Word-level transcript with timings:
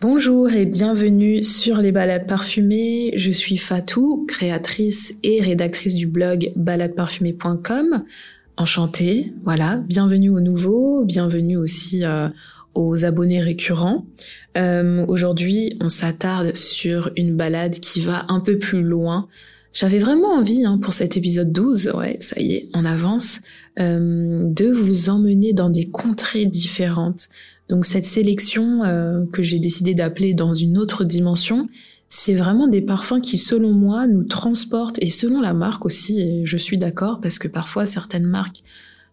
Bonjour 0.00 0.50
et 0.50 0.64
bienvenue 0.64 1.44
sur 1.44 1.76
les 1.76 1.92
balades 1.92 2.26
parfumées. 2.26 3.12
Je 3.16 3.30
suis 3.30 3.58
Fatou, 3.58 4.24
créatrice 4.26 5.14
et 5.22 5.42
rédactrice 5.42 5.94
du 5.94 6.06
blog 6.06 6.52
baladeparfumée.com. 6.56 8.04
Enchantée, 8.56 9.34
voilà. 9.44 9.76
Bienvenue 9.86 10.30
aux 10.30 10.40
nouveaux, 10.40 11.04
bienvenue 11.04 11.58
aussi 11.58 12.02
euh, 12.02 12.30
aux 12.74 13.04
abonnés 13.04 13.40
récurrents. 13.40 14.06
Euh, 14.56 15.04
Aujourd'hui, 15.06 15.76
on 15.82 15.90
s'attarde 15.90 16.56
sur 16.56 17.10
une 17.18 17.36
balade 17.36 17.74
qui 17.74 18.00
va 18.00 18.24
un 18.30 18.40
peu 18.40 18.58
plus 18.58 18.82
loin. 18.82 19.28
J'avais 19.72 19.98
vraiment 19.98 20.34
envie, 20.34 20.64
hein, 20.64 20.78
pour 20.78 20.92
cet 20.92 21.16
épisode 21.16 21.52
12, 21.52 21.92
ouais, 21.94 22.16
ça 22.20 22.40
y 22.40 22.54
est, 22.54 22.68
on 22.74 22.84
avance, 22.84 23.40
euh, 23.78 24.42
de 24.44 24.70
vous 24.70 25.10
emmener 25.10 25.52
dans 25.52 25.70
des 25.70 25.88
contrées 25.88 26.46
différentes, 26.46 27.28
donc 27.68 27.84
cette 27.84 28.04
sélection 28.04 28.82
euh, 28.82 29.26
que 29.32 29.42
j'ai 29.42 29.60
décidé 29.60 29.94
d'appeler 29.94 30.34
dans 30.34 30.54
une 30.54 30.76
autre 30.76 31.04
dimension, 31.04 31.68
c'est 32.08 32.34
vraiment 32.34 32.66
des 32.66 32.80
parfums 32.80 33.20
qui, 33.22 33.38
selon 33.38 33.72
moi, 33.72 34.08
nous 34.08 34.24
transportent, 34.24 34.98
et 35.00 35.08
selon 35.08 35.40
la 35.40 35.54
marque 35.54 35.86
aussi, 35.86 36.44
je 36.44 36.56
suis 36.56 36.76
d'accord, 36.76 37.20
parce 37.20 37.38
que 37.38 37.46
parfois 37.46 37.86
certaines 37.86 38.26
marques 38.26 38.64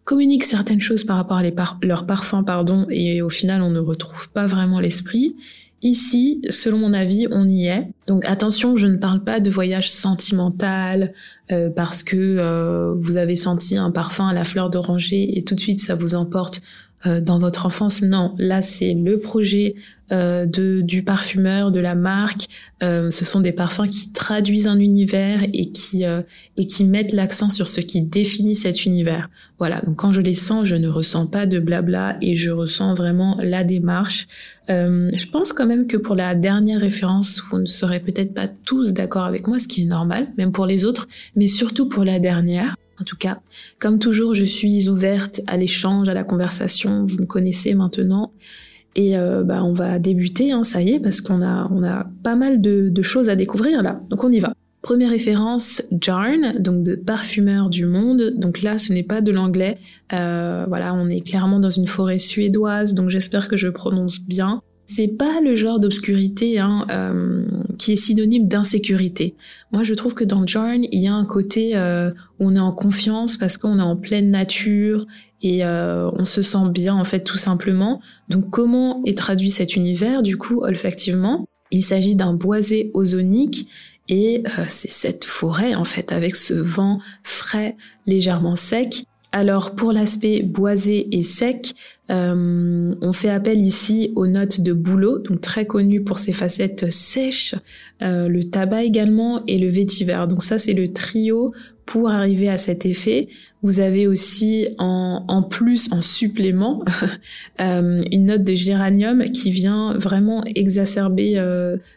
communiquent 0.05 0.46
certaines 0.46 0.80
choses 0.80 1.04
par 1.04 1.18
rapport 1.18 1.38
à 1.38 1.44
leurs 1.84 2.08
parfums, 2.08 2.44
pardon, 2.44 2.88
et 2.90 3.21
au 3.21 3.30
final 3.30 3.62
on 3.62 3.70
ne 3.70 3.80
retrouve 3.80 4.30
pas 4.30 4.48
vraiment 4.48 4.80
l'esprit. 4.80 5.35
Ici, 5.84 6.41
selon 6.49 6.80
mon 6.80 6.94
avis, 6.94 7.27
on 7.30 7.48
y 7.48 7.67
est. 7.67 7.88
Donc 8.08 8.26
attention, 8.26 8.76
je 8.77 8.88
ne 8.88 8.98
parle 8.98 9.23
pas 9.23 9.40
de 9.40 9.49
voyage 9.52 9.91
sentimental 9.91 11.13
euh, 11.52 11.70
parce 11.70 12.02
que 12.02 12.16
euh, 12.18 12.94
vous 12.95 13.16
avez 13.16 13.35
senti 13.35 13.77
un 13.77 13.91
parfum 13.91 14.27
à 14.27 14.34
la 14.34 14.44
fleur 14.44 14.71
d'oranger 14.71 15.38
et 15.38 15.44
tout 15.44 15.54
de 15.54 15.59
suite 15.59 15.80
ça 15.80 15.94
vous 15.94 16.16
emporte 16.16 16.62
euh, 17.06 17.22
dans 17.22 17.38
votre 17.38 17.68
enfance. 17.68 18.02
Non, 18.02 18.34
là 18.40 18.64
c'est 18.64 18.96
le 18.96 19.20
projet 19.20 19.76
euh, 20.12 20.48
de 20.48 20.82
du 20.82 21.04
parfumeur, 21.04 21.72
de 21.72 21.80
la 21.80 21.94
marque. 21.94 22.48
Euh, 22.82 23.12
ce 23.12 23.24
sont 23.24 23.40
des 23.40 23.52
parfums 23.52 23.88
qui 23.88 24.12
traduisent 24.12 24.66
un 24.66 24.80
univers 24.80 25.44
et 25.54 25.70
qui 25.70 26.04
et 26.04 26.66
qui 26.66 26.84
mettent 26.86 27.13
l'accent 27.13 27.52
sur 27.52 27.68
ce 27.68 27.82
qui 27.82 28.02
définit 28.02 28.55
cet 28.55 28.86
univers. 28.86 29.30
Voilà. 29.60 29.80
Donc 29.82 29.98
quand 29.98 30.12
je 30.12 30.21
les 30.21 30.34
sens, 30.34 30.66
je 30.66 30.76
ne 30.76 30.88
ressens 30.88 31.27
pas 31.27 31.46
de 31.46 31.60
blabla 31.60 32.18
et 32.21 32.36
je 32.36 32.49
ressens 32.49 32.96
vraiment 32.96 33.38
la 33.43 33.64
démarche. 33.64 34.27
je 34.68 35.32
pense 35.32 35.54
quand 35.54 35.68
même 35.68 35.86
que 35.86 35.98
pour 35.98 36.16
la 36.16 36.34
dernière 36.34 36.82
référence, 36.82 37.43
vous 37.52 37.60
ne 37.60 37.66
serez 37.66 37.99
peut-être 37.99 38.34
pas 38.34 38.48
tous 38.48 38.93
d'accord 38.93 39.26
avec 39.26 39.46
moi, 39.46 39.60
ce 39.60 39.68
qui 39.68 39.84
est 39.84 39.86
normal, 39.86 40.30
même 40.40 40.52
pour 40.52 40.66
les 40.66 40.84
autres, 40.84 41.08
mais 41.36 41.48
surtout 41.48 41.88
pour 41.88 42.04
la 42.04 42.20
dernière. 42.20 42.76
En 42.99 43.03
tout 43.03 43.17
cas, 43.17 43.40
comme 43.79 43.99
toujours, 43.99 44.34
je 44.34 44.43
suis 44.43 44.90
ouverte 44.90 45.41
à 45.48 45.57
l'échange, 45.57 46.09
à 46.09 46.13
la 46.13 46.23
conversation. 46.23 47.05
Vous 47.05 47.20
me 47.20 47.26
connaissez 47.26 47.73
maintenant. 47.73 48.31
Et 48.95 49.15
euh, 49.15 49.43
bah, 49.43 49.63
on 49.63 49.73
va 49.73 49.99
débuter, 49.99 50.51
hein, 50.51 50.63
ça 50.63 50.81
y 50.81 50.90
est, 50.90 50.99
parce 50.99 51.21
qu'on 51.21 51.43
a, 51.43 51.70
on 51.71 51.84
a 51.84 52.07
pas 52.23 52.35
mal 52.35 52.62
de, 52.62 53.01
choses 53.03 53.29
à 53.29 53.35
découvrir 53.35 53.84
là. 53.84 54.01
Donc 54.09 54.23
on 54.23 54.31
y 54.31 54.40
va. 54.40 54.53
Première 54.81 55.12
référence, 55.12 55.84
Jarn, 56.01 56.59
donc 56.59 56.84
de 56.84 56.95
parfumeur 56.95 57.70
du 57.70 57.85
monde. 57.85 58.34
Donc 58.37 58.62
là, 58.63 58.77
ce 58.77 58.93
n'est 58.93 59.03
pas 59.03 59.21
de 59.21 59.31
l'anglais. 59.31 59.77
Euh, 60.13 60.65
voilà, 60.68 60.93
on 60.93 61.09
est 61.09 61.21
clairement 61.21 61.59
dans 61.59 61.70
une 61.70 61.87
forêt 61.87 62.18
suédoise, 62.18 62.93
donc 62.93 63.09
j'espère 63.09 63.48
que 63.48 63.55
je 63.55 63.68
prononce 63.68 64.19
bien. 64.19 64.62
C'est 64.90 65.09
pas 65.09 65.41
le 65.41 65.57
genre 65.57 65.81
d'obscurité 65.81 66.59
hein, 66.59 66.88
euh, 66.90 67.46
qui 67.78 67.91
est 67.91 67.97
synonyme 67.97 68.47
d'insécurité. 68.47 69.35
Moi, 69.74 69.84
je 69.84 69.94
trouve 69.94 70.13
que 70.13 70.24
dans 70.24 70.47
Join, 70.47 70.84
il 70.90 71.02
y 71.02 71.07
a 71.07 71.13
un 71.13 71.25
côté 71.25 71.75
euh, 71.75 72.12
où 72.40 72.47
on 72.47 72.56
est 72.56 72.59
en 72.59 72.72
confiance 72.72 73.35
parce 73.35 73.58
qu'on 73.58 73.80
est 73.80 73.84
en 73.84 73.97
pleine 73.97 74.31
nature 74.31 75.06
et 75.41 75.66
euh, 75.66 76.09
on 76.13 76.24
se 76.24 76.41
sent 76.41 76.69
bien 76.72 76.96
en 76.96 77.03
fait 77.03 77.25
tout 77.25 77.38
simplement. 77.38 78.00
Donc, 78.30 78.50
comment 78.50 79.02
est 79.06 79.18
traduit 79.18 79.52
cet 79.52 79.75
univers 79.75 80.24
du 80.24 80.38
coup 80.38 80.62
olfactivement? 80.63 81.46
Il 81.69 81.84
s'agit 81.84 82.16
d'un 82.16 82.34
boisé 82.34 82.90
ozonique 82.94 83.68
et 84.08 84.44
euh, 84.46 84.63
c'est 84.68 84.90
cette 84.90 85.25
forêt 85.25 85.75
en 85.75 85.84
fait 85.84 86.13
avec 86.13 86.38
ce 86.38 86.53
vent 86.53 87.00
frais, 87.24 87.75
légèrement 88.06 88.56
sec 88.56 89.04
alors 89.32 89.76
pour 89.76 89.92
l'aspect 89.92 90.42
boisé 90.42 91.10
et 91.12 91.22
sec, 91.22 91.74
euh, 92.10 92.96
on 93.02 93.12
fait 93.12 93.30
appel 93.30 93.60
ici 93.60 94.14
aux 94.16 94.26
notes 94.26 94.62
de 94.62 94.72
bouleau, 94.72 95.20
donc 95.20 95.42
très 95.42 95.66
connu 95.66 96.02
pour 96.02 96.18
ses 96.18 96.32
facettes 96.32 96.90
sèches, 96.90 97.54
euh, 98.02 98.30
le 98.30 98.46
tabac 98.46 98.84
également 98.84 99.44
et 99.46 99.58
le 99.58 99.68
vétiver. 99.68 100.26
Donc 100.30 100.44
ça 100.44 100.58
c'est 100.58 100.74
le 100.74 100.94
trio 100.94 101.54
pour 101.86 102.10
arriver 102.10 102.48
à 102.50 102.58
cet 102.58 102.86
effet. 102.86 103.28
Vous 103.62 103.82
avez 103.82 104.08
aussi 104.08 104.70
en, 104.78 105.44
plus, 105.44 105.92
en 105.92 106.00
supplément, 106.00 106.84
euh, 107.60 108.04
une 108.12 108.26
note 108.26 108.44
de 108.44 108.56
géranium 108.56 109.26
qui 109.26 109.52
vient 109.52 109.94
vraiment 109.98 110.44
exacerber 110.46 111.42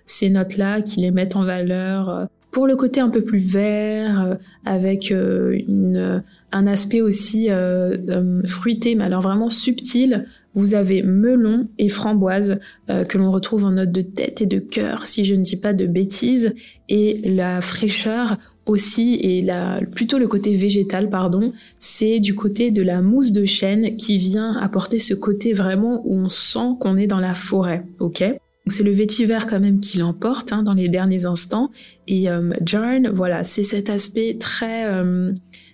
ces 0.07 0.31
notes-là, 0.31 0.83
qui 0.83 1.01
les 1.01 1.11
mettent 1.11 1.37
en 1.37 1.45
valeur. 1.45 2.29
Pour 2.51 2.67
le 2.67 2.77
côté 2.77 3.01
un 3.01 3.11
peu 3.11 3.23
plus 3.23 3.39
vert, 3.39 4.37
avec 4.65 5.11
une 5.11 6.23
un 6.53 6.67
aspect 6.67 7.01
aussi 7.01 7.51
euh, 7.51 7.97
euh, 8.09 8.43
fruité, 8.45 8.95
mais 8.95 9.05
alors 9.05 9.21
vraiment 9.21 9.51
subtil. 9.51 10.27
Vous 10.55 10.75
avez 10.75 11.03
melon 11.03 11.69
et 11.79 11.89
framboise 11.89 12.59
euh, 12.91 13.05
que 13.05 13.19
l'on 13.19 13.31
retrouve 13.31 13.65
en 13.65 13.71
note 13.71 13.93
de 13.93 14.03
tête 14.03 14.43
et 14.43 14.47
de 14.47 14.59
cœur, 14.59 15.07
si 15.07 15.25
je 15.25 15.35
ne 15.35 15.43
dis 15.43 15.57
pas 15.57 15.73
de 15.73 15.87
bêtises, 15.87 16.55
et 16.89 17.21
la 17.25 17.61
fraîcheur 17.61 18.37
aussi 18.67 19.15
et 19.15 19.43
la, 19.43 19.81
plutôt 19.95 20.19
le 20.19 20.27
côté 20.27 20.57
végétal 20.57 21.09
pardon, 21.09 21.53
c'est 21.79 22.19
du 22.19 22.35
côté 22.35 22.71
de 22.71 22.83
la 22.83 23.01
mousse 23.01 23.33
de 23.33 23.45
chêne 23.45 23.97
qui 23.97 24.17
vient 24.17 24.57
apporter 24.57 24.99
ce 24.99 25.15
côté 25.15 25.53
vraiment 25.53 26.03
où 26.05 26.17
on 26.17 26.29
sent 26.29 26.77
qu'on 26.81 26.97
est 26.97 27.07
dans 27.07 27.21
la 27.21 27.35
forêt, 27.35 27.87
ok? 28.01 28.25
C'est 28.67 28.85
le 28.85 28.93
vétiver 28.93 29.39
quand 29.49 29.59
même 29.59 29.81
qui 29.81 29.99
l'emporte 29.99 30.53
hein, 30.53 30.63
dans 30.63 30.75
les 30.75 30.89
derniers 30.89 31.25
instants. 31.25 31.71
Et 32.07 32.29
euh, 32.29 32.53
Jarn, 32.65 33.09
voilà, 33.09 33.43
c'est 33.43 33.65
cet 33.65 33.89
aspect 33.89 34.37
très 34.39 34.85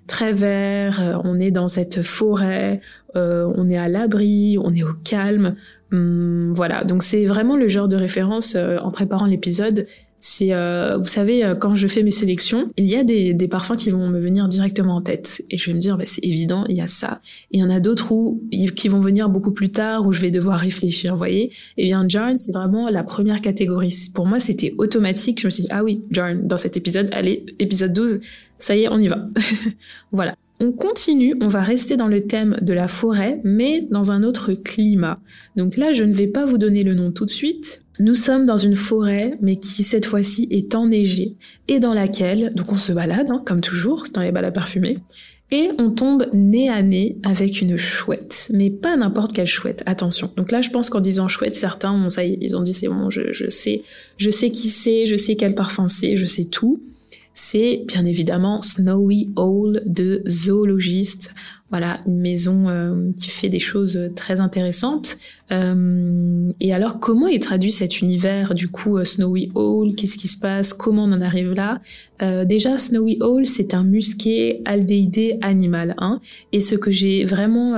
très 0.06 0.32
vert, 0.32 1.00
euh, 1.00 1.18
on 1.24 1.38
est 1.40 1.50
dans 1.50 1.68
cette 1.68 2.02
forêt, 2.02 2.80
euh, 3.16 3.50
on 3.56 3.68
est 3.68 3.76
à 3.76 3.88
l'abri, 3.88 4.56
on 4.62 4.74
est 4.74 4.82
au 4.82 4.94
calme. 5.04 5.54
Hum, 5.92 6.50
voilà, 6.52 6.84
donc 6.84 7.02
c'est 7.02 7.24
vraiment 7.24 7.56
le 7.56 7.68
genre 7.68 7.88
de 7.88 7.96
référence 7.96 8.54
euh, 8.56 8.78
en 8.78 8.90
préparant 8.90 9.26
l'épisode. 9.26 9.86
C'est, 10.18 10.50
vous 10.96 11.06
savez, 11.06 11.54
quand 11.60 11.76
je 11.76 11.86
fais 11.86 12.02
mes 12.02 12.10
sélections, 12.10 12.68
il 12.76 12.86
y 12.86 12.96
a 12.96 13.04
des, 13.04 13.32
des, 13.32 13.46
parfums 13.46 13.76
qui 13.76 13.90
vont 13.90 14.08
me 14.08 14.18
venir 14.18 14.48
directement 14.48 14.96
en 14.96 15.00
tête. 15.00 15.44
Et 15.50 15.56
je 15.56 15.70
vais 15.70 15.74
me 15.74 15.78
dire, 15.78 15.96
bah, 15.96 16.04
c'est 16.04 16.24
évident, 16.24 16.64
il 16.68 16.74
y 16.74 16.80
a 16.80 16.88
ça. 16.88 17.20
Et 17.52 17.58
il 17.58 17.60
y 17.60 17.62
en 17.62 17.70
a 17.70 17.78
d'autres 17.78 18.10
où, 18.10 18.42
qui 18.50 18.88
vont 18.88 18.98
venir 18.98 19.28
beaucoup 19.28 19.52
plus 19.52 19.70
tard, 19.70 20.04
où 20.04 20.10
je 20.10 20.20
vais 20.20 20.32
devoir 20.32 20.58
réfléchir, 20.58 21.12
vous 21.12 21.18
voyez. 21.18 21.52
Et 21.76 21.84
bien, 21.84 22.04
Jarn, 22.08 22.38
c'est 22.38 22.50
vraiment 22.50 22.88
la 22.88 23.04
première 23.04 23.40
catégorie. 23.40 23.94
Pour 24.14 24.26
moi, 24.26 24.40
c'était 24.40 24.74
automatique. 24.78 25.40
Je 25.42 25.46
me 25.46 25.50
suis 25.50 25.62
dit, 25.64 25.68
ah 25.70 25.84
oui, 25.84 26.02
Jarn, 26.10 26.44
dans 26.44 26.56
cet 26.56 26.76
épisode, 26.76 27.08
allez, 27.12 27.46
épisode 27.60 27.92
12, 27.92 28.18
ça 28.58 28.76
y 28.76 28.84
est, 28.84 28.88
on 28.88 28.98
y 28.98 29.08
va. 29.08 29.26
voilà. 30.12 30.36
On 30.58 30.72
continue, 30.72 31.36
on 31.42 31.48
va 31.48 31.60
rester 31.60 31.98
dans 31.98 32.08
le 32.08 32.22
thème 32.22 32.56
de 32.62 32.72
la 32.72 32.88
forêt, 32.88 33.40
mais 33.44 33.86
dans 33.90 34.10
un 34.10 34.22
autre 34.22 34.54
climat. 34.54 35.20
Donc 35.54 35.76
là, 35.76 35.92
je 35.92 36.02
ne 36.02 36.14
vais 36.14 36.28
pas 36.28 36.46
vous 36.46 36.56
donner 36.56 36.82
le 36.82 36.94
nom 36.94 37.12
tout 37.12 37.26
de 37.26 37.30
suite. 37.30 37.82
Nous 37.98 38.14
sommes 38.14 38.46
dans 38.46 38.56
une 38.56 38.76
forêt, 38.76 39.36
mais 39.42 39.56
qui 39.56 39.84
cette 39.84 40.06
fois-ci 40.06 40.48
est 40.50 40.74
enneigée, 40.74 41.34
et 41.68 41.78
dans 41.78 41.92
laquelle, 41.92 42.54
donc 42.54 42.72
on 42.72 42.78
se 42.78 42.92
balade, 42.92 43.30
hein, 43.30 43.42
comme 43.44 43.60
toujours, 43.60 44.04
dans 44.14 44.22
les 44.22 44.32
balades 44.32 44.54
parfumées, 44.54 44.98
et 45.50 45.70
on 45.78 45.90
tombe 45.90 46.26
nez 46.32 46.70
à 46.70 46.82
nez 46.82 47.18
avec 47.22 47.60
une 47.60 47.76
chouette, 47.76 48.50
mais 48.52 48.70
pas 48.70 48.96
n'importe 48.96 49.34
quelle 49.34 49.46
chouette. 49.46 49.82
Attention. 49.86 50.32
Donc 50.36 50.52
là, 50.52 50.62
je 50.62 50.70
pense 50.70 50.90
qu'en 50.90 51.00
disant 51.00 51.28
chouette, 51.28 51.54
certains, 51.54 51.96
bon, 51.96 52.08
ça 52.08 52.24
ils 52.24 52.56
ont 52.56 52.62
dit 52.62 52.72
c'est 52.72 52.88
bon, 52.88 53.10
je, 53.10 53.32
je 53.32 53.48
sais, 53.48 53.82
je 54.16 54.30
sais 54.30 54.50
qui 54.50 54.70
c'est, 54.70 55.06
je 55.06 55.16
sais 55.16 55.36
quel 55.36 55.54
parfum 55.54 55.86
c'est, 55.86 56.16
je 56.16 56.24
sais 56.24 56.44
tout 56.44 56.80
c'est 57.36 57.84
bien 57.86 58.06
évidemment 58.06 58.62
Snowy 58.62 59.30
Owl 59.36 59.82
de 59.84 60.22
Zoologist. 60.26 61.34
Voilà, 61.70 61.98
une 62.06 62.20
maison 62.20 62.68
euh, 62.68 63.10
qui 63.16 63.28
fait 63.28 63.48
des 63.48 63.58
choses 63.58 63.98
très 64.14 64.40
intéressantes. 64.40 65.18
Euh, 65.50 66.52
et 66.60 66.72
alors, 66.72 67.00
comment 67.00 67.26
est 67.26 67.42
traduit 67.42 67.72
cet 67.72 68.00
univers 68.00 68.54
du 68.54 68.68
coup 68.68 68.98
euh, 68.98 69.04
Snowy 69.04 69.50
Owl 69.56 69.96
Qu'est-ce 69.96 70.16
qui 70.16 70.28
se 70.28 70.38
passe? 70.38 70.72
Comment 70.72 71.04
on 71.04 71.12
en 71.12 71.20
arrive 71.20 71.52
là? 71.52 71.80
Déjà, 72.46 72.78
Snowy 72.78 73.18
Owl, 73.20 73.44
c'est 73.44 73.74
un 73.74 73.84
musqué 73.84 74.62
aldéhyde 74.64 75.38
animal. 75.42 75.94
Hein, 75.98 76.20
et 76.52 76.60
ce 76.60 76.74
que 76.74 76.90
j'ai 76.90 77.26
vraiment 77.26 77.76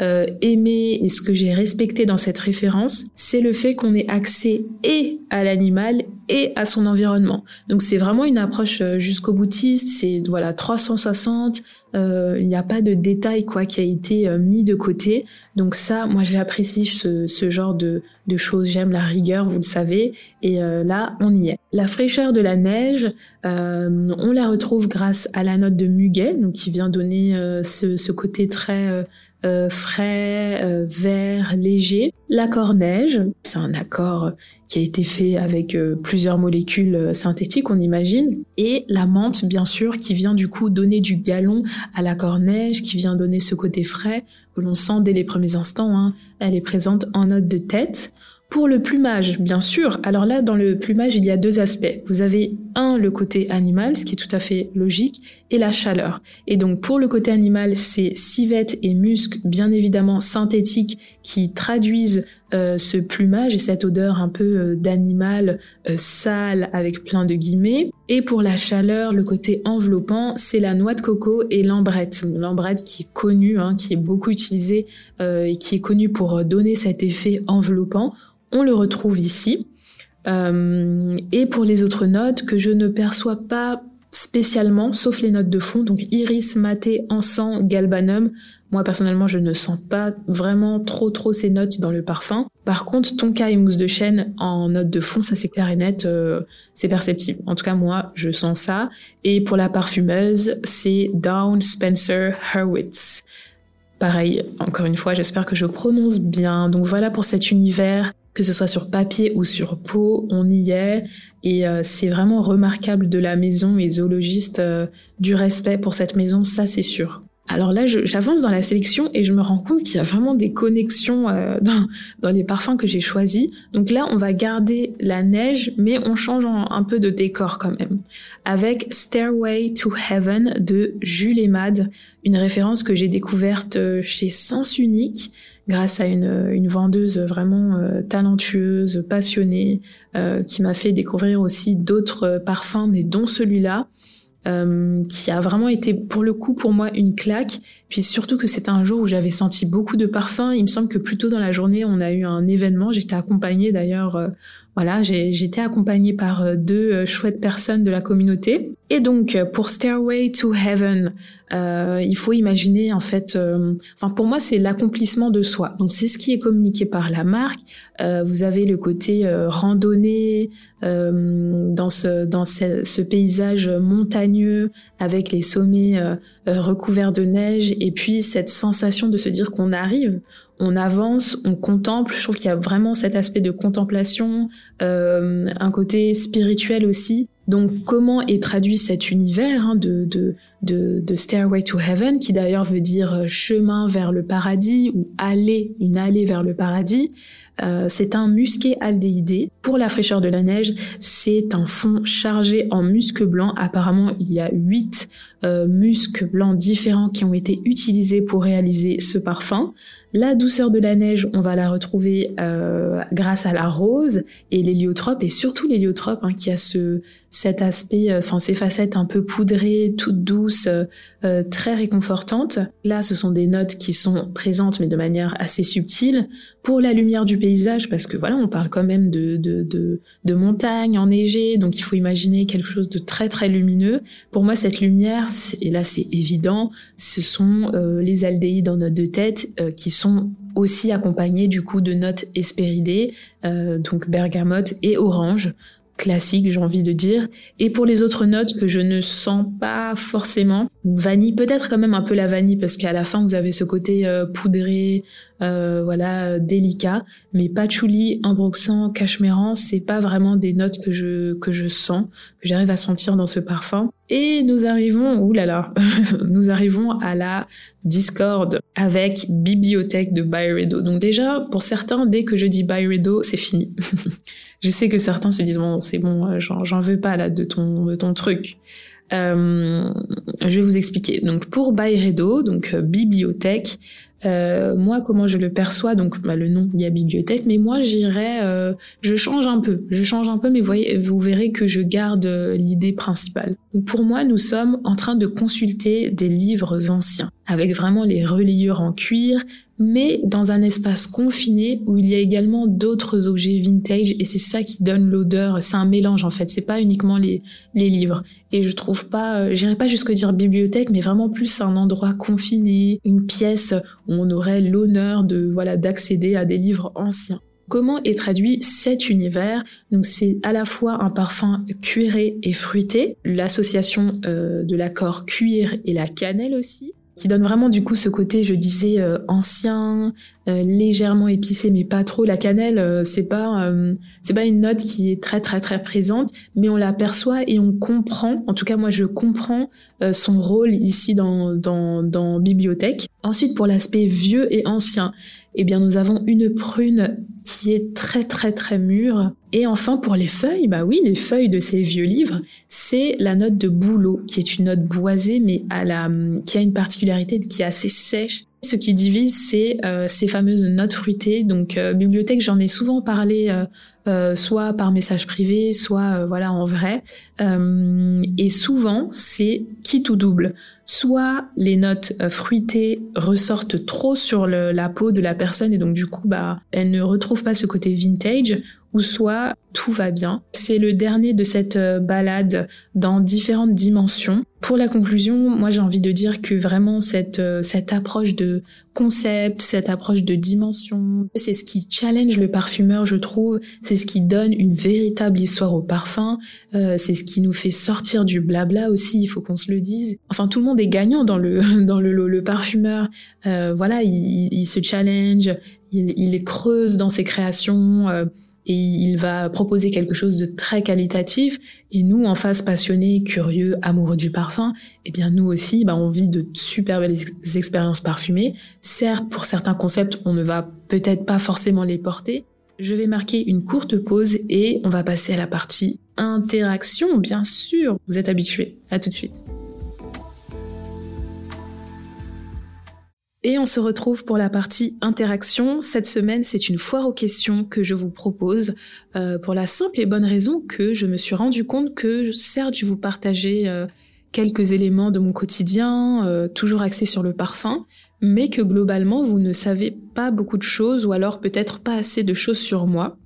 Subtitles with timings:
[0.00, 4.64] aimé et ce que j'ai respecté dans cette référence, c'est le fait qu'on ait accès
[4.82, 7.44] et à l'animal et à son environnement.
[7.68, 9.86] Donc c'est vraiment une approche jusqu'au boutiste.
[9.86, 11.62] C'est voilà 360
[11.94, 15.24] euh, il n'y a pas de détail quoi qui a été euh, mis de côté.
[15.56, 18.02] Donc ça, moi j'apprécie ce, genre de,
[18.36, 18.68] choses.
[18.68, 20.12] J'aime la rigueur, vous le savez.
[20.42, 21.58] Et euh, là, on y est.
[21.72, 23.12] La fraîcheur de la neige,
[23.44, 27.32] on la retrouve grâce à la note de muguet, qui vient donner
[27.62, 29.04] ce, côté très
[29.44, 32.12] euh, frais, euh, vert, léger.
[32.28, 34.32] L'accord neige, c'est un accord
[34.68, 38.42] qui a été fait avec plusieurs molécules synthétiques, on imagine.
[38.56, 41.62] Et la menthe, bien sûr, qui vient du coup donner du galon
[41.94, 44.24] à l'accord neige, qui vient donner ce côté frais
[44.56, 45.96] que l'on sent dès les premiers instants.
[45.96, 46.14] Hein.
[46.40, 48.12] Elle est présente en note de tête.
[48.54, 49.98] Pour le plumage, bien sûr.
[50.04, 52.02] Alors là, dans le plumage, il y a deux aspects.
[52.06, 55.72] Vous avez un, le côté animal, ce qui est tout à fait logique, et la
[55.72, 56.22] chaleur.
[56.46, 62.26] Et donc pour le côté animal, c'est civette et musc, bien évidemment synthétiques, qui traduisent
[62.52, 65.58] euh, ce plumage et cette odeur un peu euh, d'animal
[65.88, 67.90] euh, sale avec plein de guillemets.
[68.08, 72.22] Et pour la chaleur, le côté enveloppant, c'est la noix de coco et l'ambrette.
[72.22, 74.86] L'ambrette qui est connue, hein, qui est beaucoup utilisée
[75.20, 78.14] et qui est connue pour donner cet effet enveloppant
[78.52, 79.66] on le retrouve ici.
[80.26, 83.82] Et pour les autres notes que je ne perçois pas
[84.14, 88.30] spécialement, sauf les notes de fond, donc iris, maté, encens, galbanum.
[88.70, 92.46] Moi personnellement, je ne sens pas vraiment trop trop ces notes dans le parfum.
[92.64, 95.76] Par contre, tonka et mousse de chêne en notes de fond, ça c'est clair et
[95.76, 96.42] net, euh,
[96.74, 97.40] c'est perceptible.
[97.46, 98.88] En tout cas, moi, je sens ça.
[99.24, 103.24] Et pour la parfumeuse, c'est Down Spencer Hurwitz.
[103.98, 106.68] Pareil, encore une fois, j'espère que je prononce bien.
[106.68, 110.70] Donc voilà pour cet univers que ce soit sur papier ou sur peau, on y
[110.70, 111.04] est.
[111.44, 114.86] Et euh, c'est vraiment remarquable de la maison et zoologiste euh,
[115.20, 117.23] du respect pour cette maison, ça c'est sûr.
[117.46, 120.34] Alors là, j'avance dans la sélection et je me rends compte qu'il y a vraiment
[120.34, 121.58] des connexions euh,
[122.22, 123.48] dans, les parfums que j'ai choisis.
[123.72, 127.78] Donc là, on va garder la neige, mais on change un peu de décor quand
[127.78, 127.98] même.
[128.44, 131.90] Avec Stairway to Heaven de Jules Emad,
[132.24, 135.30] une référence que j'ai découverte chez Sens Unique
[135.68, 139.80] grâce à une, une vendeuse vraiment euh, talentueuse, passionnée,
[140.14, 143.88] euh, qui m'a fait découvrir aussi d'autres parfums, mais dont celui-là,
[144.46, 147.60] euh, qui a vraiment été pour le coup pour moi une claque.
[147.88, 150.52] Puis surtout que c'était un jour où j'avais senti beaucoup de parfums.
[150.54, 152.92] Il me semble que plus tôt dans la journée, on a eu un événement.
[152.92, 154.16] J'étais accompagnée d'ailleurs
[154.76, 158.74] voilà, j'étais accompagnée par euh, deux euh, chouettes personnes de la communauté.
[158.90, 161.14] Et donc, euh, pour Stairway to Heaven,
[161.52, 163.38] euh, il faut imaginer en fait,
[163.96, 165.74] enfin pour moi c'est l'accomplissement de soi.
[165.78, 167.60] Donc c'est ce qui est communiqué par la marque.
[168.00, 170.50] Euh, vous avez le côté randonnée
[170.82, 175.98] dans ce dans ce, ce, paysage montagneux avec les sommets
[176.46, 180.20] recouverts de neige et puis cette sensation de se dire qu'on arrive
[180.58, 182.14] on avance, on contemple.
[182.16, 184.48] Je trouve qu'il y a vraiment cet aspect de contemplation,
[184.82, 187.28] euh, un côté spirituel aussi.
[187.46, 192.64] Donc comment est traduit cet univers hein, de, de, de, Stairway to Heaven, qui d'ailleurs
[192.64, 197.12] veut dire euh, chemin vers le paradis ou aller, une allée vers le paradis.
[197.62, 199.48] Euh, c'est un musqué aldéhyde.
[199.62, 203.52] Pour la fraîcheur de la neige, c'est un fond chargé en musc blanc.
[203.56, 205.08] Apparemment, il y a huit
[205.44, 205.66] euh,
[206.32, 209.72] blancs différents qui ont été utilisés pour réaliser ce parfum.
[210.12, 214.62] La douceur de la neige, on va la retrouver euh, grâce à la rose et
[214.62, 217.02] l'héliotrope, et surtout l'héliotrope hein, qui a ce
[217.34, 220.68] cet aspect, euh, enfin ces facettes un peu poudrées, toutes douces,
[221.24, 222.60] euh, très réconfortantes.
[222.84, 226.28] Là, ce sont des notes qui sont présentes, mais de manière assez subtile.
[226.62, 230.00] Pour la lumière du paysage, parce que voilà, on parle quand même de de de,
[230.24, 234.02] de montagne enneigée, donc il faut imaginer quelque chose de très très lumineux.
[234.30, 235.26] Pour moi, cette lumière,
[235.60, 240.92] et là c'est évident, ce sont les aldéhydes en notes de tête qui sont aussi
[240.92, 243.14] accompagnés du coup de notes espéridées,
[243.44, 245.54] euh, donc bergamote et orange,
[245.96, 247.28] classique j'ai envie de dire.
[247.58, 251.94] Et pour les autres notes que je ne sens pas forcément, vanille, peut-être quand même
[251.94, 255.04] un peu la vanille parce qu'à la fin vous avez ce côté euh, poudré,
[255.42, 257.04] euh, voilà, délicat.
[257.32, 262.04] Mais patchouli, imbroxan, cachemiran, c'est pas vraiment des notes que je que je sens,
[262.40, 263.90] que j'arrive à sentir dans ce parfum.
[264.10, 265.72] Et nous arrivons, oulala,
[266.28, 267.46] nous arrivons à la
[267.84, 270.82] Discord avec Bibliothèque de Byredo.
[270.82, 273.74] Donc déjà, pour certains, dès que je dis Byredo, c'est fini.
[274.62, 277.86] je sais que certains se disent bon, c'est bon, j'en veux pas là de ton
[277.86, 278.58] de ton truc.
[279.12, 279.92] Euh,
[280.40, 281.20] je vais vous expliquer.
[281.20, 283.78] Donc pour Byredo, donc euh, bibliothèque,
[284.24, 287.58] euh, moi, comment je le perçois, donc bah, le nom, il y a bibliothèque, mais
[287.58, 291.52] moi, j'irais, euh, je change un peu, je change un peu, mais voyez, vous verrez
[291.52, 293.56] que je garde euh, l'idée principale.
[293.86, 298.80] Pour moi, nous sommes en train de consulter des livres anciens, avec vraiment les reliures
[298.80, 299.44] en cuir,
[299.78, 304.38] mais dans un espace confiné où il y a également d'autres objets vintage et c'est
[304.38, 305.62] ça qui donne l'odeur.
[305.62, 306.48] C'est un mélange en fait.
[306.48, 307.42] C'est pas uniquement les,
[307.74, 308.22] les livres.
[308.52, 312.14] Et je trouve pas, euh, j'irais pas jusque dire bibliothèque, mais vraiment plus un endroit
[312.14, 313.74] confiné, une pièce
[314.06, 317.40] où on aurait l'honneur de voilà d'accéder à des livres anciens.
[317.68, 319.62] Comment est traduit cet univers?
[319.90, 325.74] Donc c'est à la fois un parfum cuiré et fruité, l'association euh, de l'accord cuir
[325.84, 330.12] et la cannelle aussi, qui donne vraiment du coup ce côté, je disais, euh, ancien,
[330.48, 332.24] euh, légèrement épicé, mais pas trop.
[332.24, 333.70] La cannelle, euh, c'est pas
[334.22, 337.72] c'est pas une note qui est très très très présente, mais on l'aperçoit et on
[337.72, 338.44] comprend.
[338.46, 339.70] En tout cas, moi, je comprends
[340.12, 343.08] son rôle ici dans dans, dans bibliothèque.
[343.22, 345.12] Ensuite, pour l'aspect vieux et ancien,
[345.54, 347.24] eh bien, nous avons une prune
[347.64, 349.32] qui est très très très mûre.
[349.52, 353.34] Et enfin, pour les feuilles, bah oui, les feuilles de ces vieux livres, c'est la
[353.34, 356.10] note de bouleau, qui est une note boisée, mais à la,
[356.44, 358.44] qui a une particularité qui est assez sèche.
[358.62, 361.42] Ce qui divise, c'est euh, ces fameuses notes fruitées.
[361.42, 363.64] Donc, euh, bibliothèque, j'en ai souvent parlé euh,
[364.06, 367.02] euh, soit par message privé, soit euh, voilà en vrai.
[367.40, 370.54] Euh, et souvent, c'est quitte ou double.
[370.84, 375.94] Soit les notes fruitées ressortent trop sur le, la peau de la personne et donc
[375.94, 378.60] du coup, bah, elle ne retrouve pas ce côté vintage,
[378.92, 380.42] ou soit tout va bien.
[380.52, 384.44] C'est le dernier de cette balade dans différentes dimensions.
[384.60, 388.62] Pour la conclusion, moi j'ai envie de dire que vraiment cette cette approche de
[388.94, 393.58] concept, cette approche de dimension, c'est ce qui challenge le parfumeur, je trouve.
[393.94, 396.38] C'est ce qui donne une véritable histoire au parfum,
[396.74, 399.80] euh, c'est ce qui nous fait sortir du blabla aussi, il faut qu'on se le
[399.80, 400.18] dise.
[400.30, 403.08] Enfin, tout le monde est gagnant dans le dans le, le, parfumeur.
[403.46, 405.54] Euh, voilà, il, se challenge,
[405.92, 408.08] il, il creuse dans ses créations.
[408.08, 408.24] Euh,
[408.66, 411.58] et il va proposer quelque chose de très qualitatif.
[411.92, 414.72] Et nous, en face, passionnés, curieux, amoureux du parfum,
[415.04, 417.18] eh bien nous aussi, bah, on vit de super belles
[417.56, 418.54] expériences parfumées.
[418.80, 422.46] Certes, pour certains concepts, on ne va peut-être pas forcément les porter,
[422.78, 427.44] je vais marquer une courte pause et on va passer à la partie interaction, bien
[427.44, 427.98] sûr.
[428.08, 428.78] Vous êtes habitués.
[428.90, 429.44] À tout de suite.
[433.46, 435.82] Et on se retrouve pour la partie interaction.
[435.82, 438.74] Cette semaine, c'est une foire aux questions que je vous propose
[439.16, 442.74] euh, pour la simple et bonne raison que je me suis rendu compte que certes,
[442.74, 443.86] je vous partageais euh,
[444.34, 447.86] quelques éléments de mon quotidien, euh, toujours axés sur le parfum,
[448.20, 452.24] mais que globalement vous ne savez pas beaucoup de choses ou alors peut-être pas assez
[452.24, 453.16] de choses sur moi.